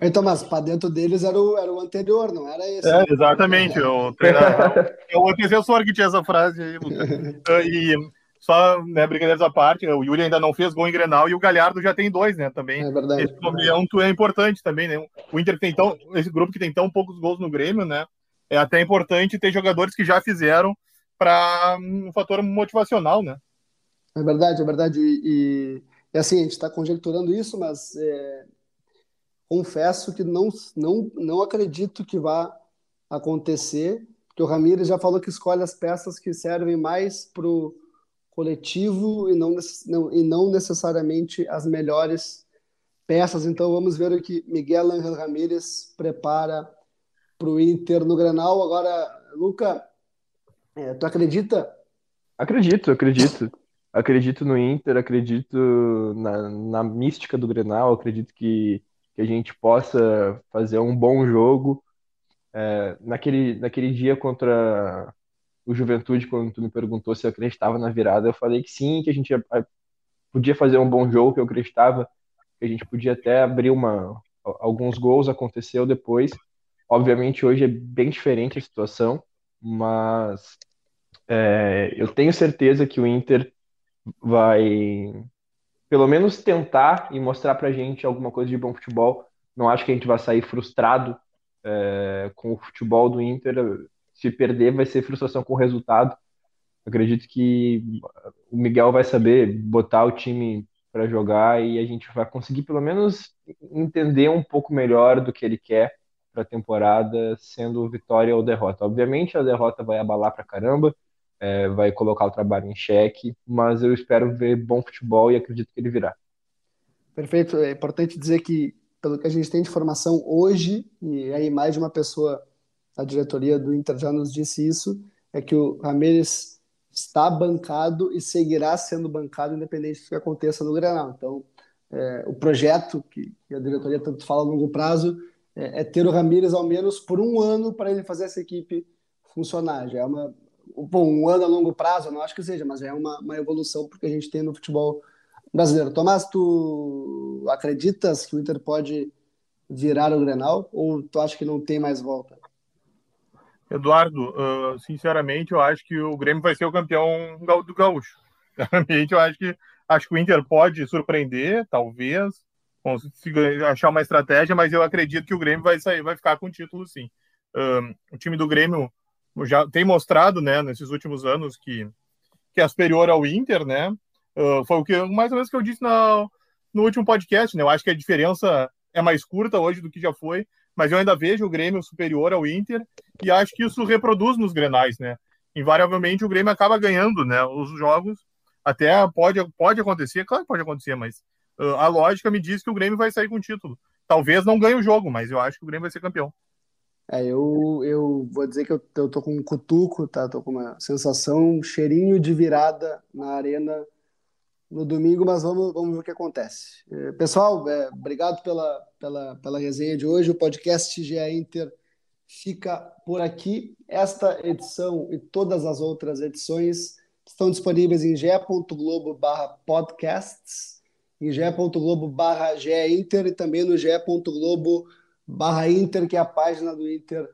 Então, 0.00 0.22
mas 0.22 0.42
para 0.42 0.64
dentro 0.64 0.90
deles 0.90 1.22
era 1.22 1.38
o, 1.38 1.56
era 1.56 1.72
o 1.72 1.80
anterior, 1.80 2.32
não 2.32 2.48
era 2.48 2.68
esse? 2.68 2.88
É, 2.88 3.04
exatamente. 3.08 3.80
O 3.80 4.12
treinador, 4.12 4.72
é 5.08 5.16
o 5.16 5.28
antecessor 5.28 5.84
que 5.84 5.92
tinha 5.92 6.08
essa 6.08 6.22
frase 6.24 6.60
aí, 6.60 6.78
E 7.64 7.96
só, 8.44 8.84
né, 8.84 9.06
brincadeiras 9.06 9.40
à 9.40 9.48
parte, 9.48 9.86
o 9.86 10.04
Yuri 10.04 10.20
ainda 10.20 10.38
não 10.38 10.52
fez 10.52 10.74
gol 10.74 10.86
em 10.86 10.92
Grenal 10.92 11.26
e 11.30 11.34
o 11.34 11.38
Galhardo 11.38 11.80
já 11.80 11.94
tem 11.94 12.10
dois, 12.10 12.36
né, 12.36 12.50
também. 12.50 12.82
É 12.82 12.92
verdade. 12.92 13.22
Esse 13.22 13.40
momento 13.40 14.02
é 14.02 14.10
importante 14.10 14.62
também, 14.62 14.86
né? 14.86 15.02
O 15.32 15.40
Inter 15.40 15.58
tem 15.58 15.74
tão, 15.74 15.96
esse 16.14 16.28
grupo 16.28 16.52
que 16.52 16.58
tem 16.58 16.70
tão 16.70 16.90
poucos 16.90 17.18
gols 17.18 17.40
no 17.40 17.50
Grêmio, 17.50 17.86
né? 17.86 18.04
É 18.50 18.58
até 18.58 18.82
importante 18.82 19.38
ter 19.38 19.50
jogadores 19.50 19.94
que 19.94 20.04
já 20.04 20.20
fizeram 20.20 20.76
para 21.18 21.78
um 21.80 22.12
fator 22.12 22.42
motivacional, 22.42 23.22
né? 23.22 23.38
É 24.14 24.22
verdade, 24.22 24.60
é 24.60 24.64
verdade. 24.66 25.00
E, 25.00 25.82
e, 26.12 26.18
assim, 26.18 26.40
a 26.40 26.42
gente 26.42 26.52
está 26.52 26.68
conjecturando 26.68 27.34
isso, 27.34 27.58
mas 27.58 27.96
é, 27.96 28.44
confesso 29.48 30.12
que 30.12 30.22
não, 30.22 30.50
não, 30.76 31.10
não 31.14 31.40
acredito 31.40 32.04
que 32.04 32.18
vá 32.18 32.54
acontecer, 33.08 34.06
porque 34.28 34.42
o 34.42 34.46
Ramires 34.46 34.86
já 34.88 34.98
falou 34.98 35.18
que 35.18 35.30
escolhe 35.30 35.62
as 35.62 35.72
peças 35.72 36.18
que 36.18 36.34
servem 36.34 36.76
mais 36.76 37.24
para 37.24 37.46
o 37.46 37.74
coletivo 38.34 39.30
e 39.30 39.34
não, 39.34 39.56
não, 39.86 40.12
e 40.12 40.22
não 40.22 40.50
necessariamente 40.50 41.46
as 41.48 41.66
melhores 41.66 42.44
peças. 43.06 43.46
Então 43.46 43.72
vamos 43.72 43.96
ver 43.96 44.12
o 44.12 44.22
que 44.22 44.44
Miguel 44.46 44.90
Angel 44.90 45.14
Ramírez 45.14 45.94
prepara 45.96 46.68
para 47.38 47.48
o 47.48 47.60
Inter 47.60 48.04
no 48.04 48.16
Granal. 48.16 48.62
Agora, 48.62 49.22
Luca, 49.36 49.84
é, 50.74 50.94
tu 50.94 51.06
acredita? 51.06 51.72
Acredito, 52.36 52.90
acredito. 52.90 53.50
acredito 53.92 54.44
no 54.44 54.58
Inter, 54.58 54.96
acredito 54.96 56.14
na, 56.16 56.50
na 56.50 56.84
mística 56.84 57.38
do 57.38 57.46
Grenal, 57.46 57.94
acredito 57.94 58.34
que, 58.34 58.82
que 59.14 59.22
a 59.22 59.24
gente 59.24 59.56
possa 59.56 60.40
fazer 60.50 60.78
um 60.78 60.94
bom 60.94 61.26
jogo. 61.26 61.82
É, 62.52 62.96
naquele, 63.00 63.58
naquele 63.58 63.92
dia 63.92 64.16
contra 64.16 65.12
o 65.66 65.74
Juventude, 65.74 66.26
quando 66.26 66.52
tu 66.52 66.62
me 66.62 66.70
perguntou 66.70 67.14
se 67.14 67.26
eu 67.26 67.30
acreditava 67.30 67.78
na 67.78 67.90
virada, 67.90 68.28
eu 68.28 68.34
falei 68.34 68.62
que 68.62 68.70
sim, 68.70 69.02
que 69.02 69.10
a 69.10 69.14
gente 69.14 69.32
podia 70.32 70.54
fazer 70.54 70.78
um 70.78 70.88
bom 70.88 71.10
jogo, 71.10 71.34
que 71.34 71.40
eu 71.40 71.44
acreditava 71.44 72.08
que 72.58 72.64
a 72.64 72.68
gente 72.68 72.84
podia 72.84 73.12
até 73.12 73.42
abrir 73.42 73.70
uma, 73.70 74.20
alguns 74.44 74.98
gols, 74.98 75.28
aconteceu 75.28 75.86
depois. 75.86 76.32
Obviamente 76.88 77.46
hoje 77.46 77.64
é 77.64 77.68
bem 77.68 78.10
diferente 78.10 78.58
a 78.58 78.62
situação, 78.62 79.22
mas 79.60 80.58
é, 81.26 81.94
eu 81.96 82.08
tenho 82.08 82.32
certeza 82.32 82.86
que 82.86 83.00
o 83.00 83.06
Inter 83.06 83.52
vai 84.20 85.12
pelo 85.88 86.06
menos 86.06 86.42
tentar 86.42 87.08
e 87.10 87.20
mostrar 87.20 87.54
pra 87.54 87.72
gente 87.72 88.04
alguma 88.04 88.30
coisa 88.30 88.50
de 88.50 88.58
bom 88.58 88.74
futebol. 88.74 89.26
Não 89.56 89.68
acho 89.68 89.84
que 89.84 89.92
a 89.92 89.94
gente 89.94 90.06
vai 90.06 90.18
sair 90.18 90.42
frustrado 90.42 91.16
é, 91.62 92.30
com 92.34 92.52
o 92.52 92.58
futebol 92.58 93.08
do 93.08 93.20
Inter. 93.20 93.54
Se 94.14 94.30
perder, 94.30 94.72
vai 94.72 94.86
ser 94.86 95.02
frustração 95.02 95.44
com 95.44 95.52
o 95.52 95.56
resultado. 95.56 96.16
Acredito 96.86 97.26
que 97.28 97.82
o 98.50 98.56
Miguel 98.56 98.92
vai 98.92 99.04
saber 99.04 99.46
botar 99.46 100.04
o 100.04 100.12
time 100.12 100.66
para 100.92 101.08
jogar 101.08 101.62
e 101.62 101.78
a 101.78 101.84
gente 101.84 102.08
vai 102.14 102.24
conseguir 102.24 102.62
pelo 102.62 102.80
menos 102.80 103.34
entender 103.72 104.28
um 104.30 104.42
pouco 104.42 104.72
melhor 104.72 105.20
do 105.20 105.32
que 105.32 105.44
ele 105.44 105.58
quer 105.58 105.92
para 106.32 106.42
a 106.42 106.46
temporada, 106.46 107.36
sendo 107.38 107.88
vitória 107.88 108.34
ou 108.34 108.42
derrota. 108.42 108.84
Obviamente 108.84 109.36
a 109.36 109.42
derrota 109.42 109.82
vai 109.82 109.98
abalar 109.98 110.32
para 110.32 110.44
caramba, 110.44 110.94
é, 111.40 111.68
vai 111.68 111.90
colocar 111.90 112.26
o 112.26 112.30
trabalho 112.30 112.70
em 112.70 112.76
xeque, 112.76 113.36
mas 113.46 113.82
eu 113.82 113.92
espero 113.92 114.36
ver 114.36 114.56
bom 114.56 114.82
futebol 114.82 115.32
e 115.32 115.36
acredito 115.36 115.68
que 115.74 115.80
ele 115.80 115.90
virá. 115.90 116.14
Perfeito. 117.14 117.56
É 117.56 117.70
importante 117.70 118.18
dizer 118.18 118.40
que, 118.40 118.74
pelo 119.00 119.18
que 119.18 119.26
a 119.26 119.30
gente 119.30 119.50
tem 119.50 119.62
de 119.62 119.68
informação 119.68 120.22
hoje, 120.26 120.84
e 121.00 121.32
aí 121.32 121.50
mais 121.50 121.74
de 121.74 121.78
uma 121.78 121.90
pessoa 121.90 122.42
da 122.96 123.04
diretoria 123.04 123.58
do 123.58 123.74
Inter 123.74 123.98
já 123.98 124.12
nos 124.12 124.32
disse 124.32 124.66
isso, 124.66 125.00
é 125.32 125.42
que 125.42 125.54
o 125.54 125.78
Ramires 125.78 126.60
está 126.92 127.28
bancado 127.28 128.12
e 128.12 128.20
seguirá 128.20 128.76
sendo 128.76 129.08
bancado 129.08 129.54
independente 129.54 130.02
do 130.02 130.08
que 130.08 130.14
aconteça 130.14 130.62
no 130.64 130.72
Granal. 130.72 131.14
Então, 131.16 131.44
é, 131.90 132.24
o 132.26 132.34
projeto 132.34 133.04
que, 133.10 133.34
que, 133.46 133.54
a 133.54 133.58
diretoria 133.58 134.00
tanto 134.00 134.24
fala 134.24 134.42
a 134.42 134.44
longo 134.44 134.68
prazo 134.68 135.18
é, 135.54 135.80
é 135.80 135.84
ter 135.84 136.06
o 136.06 136.10
Ramires 136.10 136.54
ao 136.54 136.64
menos 136.64 137.00
por 137.00 137.20
um 137.20 137.40
ano 137.40 137.72
para 137.72 137.90
ele 137.90 138.04
fazer 138.04 138.24
essa 138.24 138.40
equipe 138.40 138.86
funcionar. 139.34 139.88
Já 139.88 140.00
é 140.00 140.04
uma, 140.04 140.34
bom, 140.76 141.08
um 141.08 141.28
ano 141.28 141.44
a 141.44 141.48
longo 141.48 141.72
prazo, 141.72 142.10
não 142.10 142.22
acho 142.22 142.34
que 142.34 142.42
seja, 142.42 142.64
mas 142.64 142.80
é 142.80 142.92
uma, 142.92 143.18
uma 143.20 143.36
evolução 143.36 143.88
porque 143.88 144.06
a 144.06 144.10
gente 144.10 144.30
tem 144.30 144.42
no 144.42 144.54
futebol 144.54 145.02
brasileiro. 145.52 145.92
Tomás, 145.92 146.28
tu 146.28 147.44
acreditas 147.48 148.24
que 148.24 148.36
o 148.36 148.40
Inter 148.40 148.58
pode 148.58 149.12
virar 149.68 150.12
o 150.12 150.20
Grenal 150.20 150.68
ou 150.72 151.02
tu 151.02 151.20
acha 151.20 151.36
que 151.36 151.44
não 151.44 151.60
tem 151.60 151.78
mais 151.78 152.00
volta? 152.00 152.38
Eduardo, 153.70 154.30
uh, 154.30 154.78
sinceramente, 154.78 155.52
eu 155.52 155.60
acho 155.60 155.84
que 155.84 155.98
o 155.98 156.16
Grêmio 156.16 156.42
vai 156.42 156.54
ser 156.54 156.64
o 156.64 156.72
campeão 156.72 157.38
do 157.38 157.74
Gaúcho. 157.74 158.18
Sinceramente, 158.54 159.12
eu 159.12 159.18
acho 159.18 159.38
que 159.38 159.56
acho 159.88 160.08
que 160.08 160.14
o 160.14 160.18
Inter 160.18 160.44
pode 160.44 160.86
surpreender, 160.86 161.66
talvez, 161.68 162.44
consiga 162.82 163.70
achar 163.70 163.88
uma 163.88 164.00
estratégia, 164.00 164.54
mas 164.54 164.72
eu 164.72 164.82
acredito 164.82 165.26
que 165.26 165.34
o 165.34 165.38
Grêmio 165.38 165.62
vai 165.62 165.80
sair, 165.80 166.02
vai 166.02 166.16
ficar 166.16 166.36
com 166.36 166.46
o 166.46 166.50
título, 166.50 166.86
sim. 166.86 167.10
Uh, 167.54 167.94
o 168.12 168.18
time 168.18 168.36
do 168.36 168.46
Grêmio 168.46 168.92
já 169.44 169.66
tem 169.68 169.84
mostrado, 169.84 170.40
né, 170.40 170.62
nesses 170.62 170.90
últimos 170.90 171.24
anos 171.24 171.56
que, 171.56 171.88
que 172.52 172.60
é 172.60 172.68
superior 172.68 173.10
ao 173.10 173.26
Inter, 173.26 173.64
né? 173.64 173.90
Uh, 174.36 174.64
foi 174.66 174.76
o 174.76 174.84
que 174.84 175.02
mais 175.04 175.32
ou 175.32 175.36
menos 175.36 175.48
que 175.48 175.56
eu 175.56 175.62
disse 175.62 175.80
no 175.82 176.82
último 176.82 177.04
podcast, 177.04 177.56
né? 177.56 177.62
Eu 177.62 177.68
acho 177.68 177.82
que 177.82 177.90
a 177.90 177.96
diferença 177.96 178.70
é 178.92 179.00
mais 179.00 179.24
curta 179.24 179.58
hoje 179.58 179.80
do 179.80 179.90
que 179.90 180.00
já 180.00 180.12
foi, 180.12 180.46
mas 180.76 180.90
eu 180.90 180.98
ainda 180.98 181.16
vejo 181.16 181.44
o 181.44 181.50
Grêmio 181.50 181.82
superior 181.82 182.32
ao 182.32 182.46
Inter 182.46 182.84
e 183.22 183.30
acho 183.30 183.52
que 183.54 183.64
isso 183.64 183.84
reproduz 183.84 184.36
nos 184.36 184.52
Grenais, 184.52 184.98
né? 184.98 185.16
Invariavelmente 185.54 186.24
o 186.24 186.28
Grêmio 186.28 186.52
acaba 186.52 186.78
ganhando, 186.78 187.24
né? 187.24 187.44
Os 187.44 187.70
jogos 187.78 188.18
até 188.64 189.06
pode 189.14 189.40
pode 189.56 189.80
acontecer, 189.80 190.24
claro 190.24 190.44
que 190.44 190.48
pode 190.48 190.62
acontecer, 190.62 190.94
mas 190.94 191.22
uh, 191.58 191.76
a 191.76 191.86
lógica 191.86 192.30
me 192.30 192.40
diz 192.40 192.62
que 192.62 192.70
o 192.70 192.74
Grêmio 192.74 192.98
vai 192.98 193.10
sair 193.12 193.28
com 193.28 193.36
o 193.36 193.40
título. 193.40 193.78
Talvez 194.06 194.44
não 194.44 194.58
ganhe 194.58 194.74
o 194.74 194.82
jogo, 194.82 195.10
mas 195.10 195.30
eu 195.30 195.40
acho 195.40 195.58
que 195.58 195.64
o 195.64 195.66
Grêmio 195.66 195.82
vai 195.82 195.90
ser 195.90 196.00
campeão. 196.00 196.32
É, 197.10 197.22
eu, 197.22 197.82
eu 197.84 198.28
vou 198.32 198.46
dizer 198.46 198.64
que 198.64 198.72
eu, 198.72 198.80
eu 198.96 199.08
tô 199.08 199.20
com 199.20 199.36
um 199.36 199.42
cutuco, 199.42 200.08
tá? 200.08 200.28
Tô 200.28 200.42
com 200.42 200.52
uma 200.52 200.78
sensação, 200.80 201.58
um 201.58 201.62
cheirinho 201.62 202.18
de 202.18 202.32
virada 202.32 203.02
na 203.12 203.32
arena 203.32 203.84
no 204.74 204.84
domingo, 204.84 205.24
mas 205.24 205.44
vamos, 205.44 205.72
vamos 205.72 205.92
ver 205.92 206.00
o 206.00 206.02
que 206.02 206.10
acontece. 206.10 206.82
É, 206.90 207.12
pessoal, 207.12 207.66
é, 207.68 207.88
obrigado 207.90 208.42
pela, 208.42 208.84
pela, 208.98 209.36
pela 209.36 209.58
resenha 209.60 209.96
de 209.96 210.04
hoje. 210.04 210.32
O 210.32 210.34
podcast 210.34 211.00
GE 211.00 211.16
Inter 211.30 211.72
fica 212.26 212.78
por 213.06 213.20
aqui. 213.20 213.76
Esta 213.86 214.44
edição 214.44 215.08
e 215.12 215.18
todas 215.18 215.64
as 215.64 215.80
outras 215.80 216.20
edições 216.20 216.96
estão 217.24 217.52
disponíveis 217.52 218.02
em 218.04 218.16
ge.globo 218.16 219.16
podcasts, 219.64 220.82
em 221.20 221.30
ge.globo 221.30 222.08
barra 222.08 222.56
Inter 222.88 223.26
e 223.26 223.32
também 223.32 223.62
no 223.62 223.76
ge.globo 223.76 224.88
barra 225.24 225.68
Inter, 225.68 226.08
que 226.08 226.16
é 226.16 226.18
a 226.18 226.24
página 226.24 226.74
do 226.74 226.90
Inter 226.90 227.30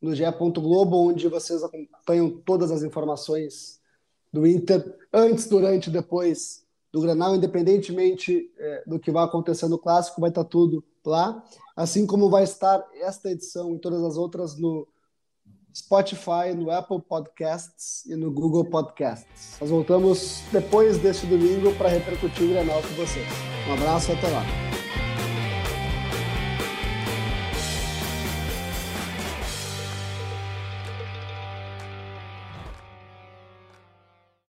no 0.00 0.14
GE. 0.14 0.22
Globo, 0.30 1.08
onde 1.08 1.26
vocês 1.26 1.64
acompanham 1.64 2.30
todas 2.30 2.70
as 2.70 2.84
informações 2.84 3.80
do 4.32 4.46
Inter 4.46 4.96
antes, 5.12 5.48
durante 5.48 5.88
e 5.88 5.92
depois 5.92 6.63
do 6.94 7.00
Granal, 7.00 7.34
independentemente 7.34 8.52
é, 8.56 8.84
do 8.86 9.00
que 9.00 9.10
vai 9.10 9.24
acontecer 9.24 9.66
no 9.66 9.76
Clássico, 9.76 10.20
vai 10.20 10.30
estar 10.30 10.44
tudo 10.44 10.84
lá, 11.04 11.42
assim 11.74 12.06
como 12.06 12.30
vai 12.30 12.44
estar 12.44 12.86
esta 13.00 13.32
edição 13.32 13.74
e 13.74 13.80
todas 13.80 14.00
as 14.04 14.16
outras 14.16 14.56
no 14.56 14.86
Spotify, 15.74 16.54
no 16.56 16.70
Apple 16.70 17.02
Podcasts 17.02 18.06
e 18.06 18.14
no 18.14 18.30
Google 18.30 18.66
Podcasts. 18.66 19.58
Nós 19.60 19.70
voltamos 19.70 20.42
depois 20.52 20.96
deste 20.98 21.26
domingo 21.26 21.74
para 21.74 21.88
repercutir 21.88 22.44
o 22.44 22.50
Granal 22.50 22.80
com 22.80 22.94
vocês. 22.94 23.26
Um 23.68 23.72
abraço 23.72 24.12
até 24.12 24.28
lá. 24.28 24.73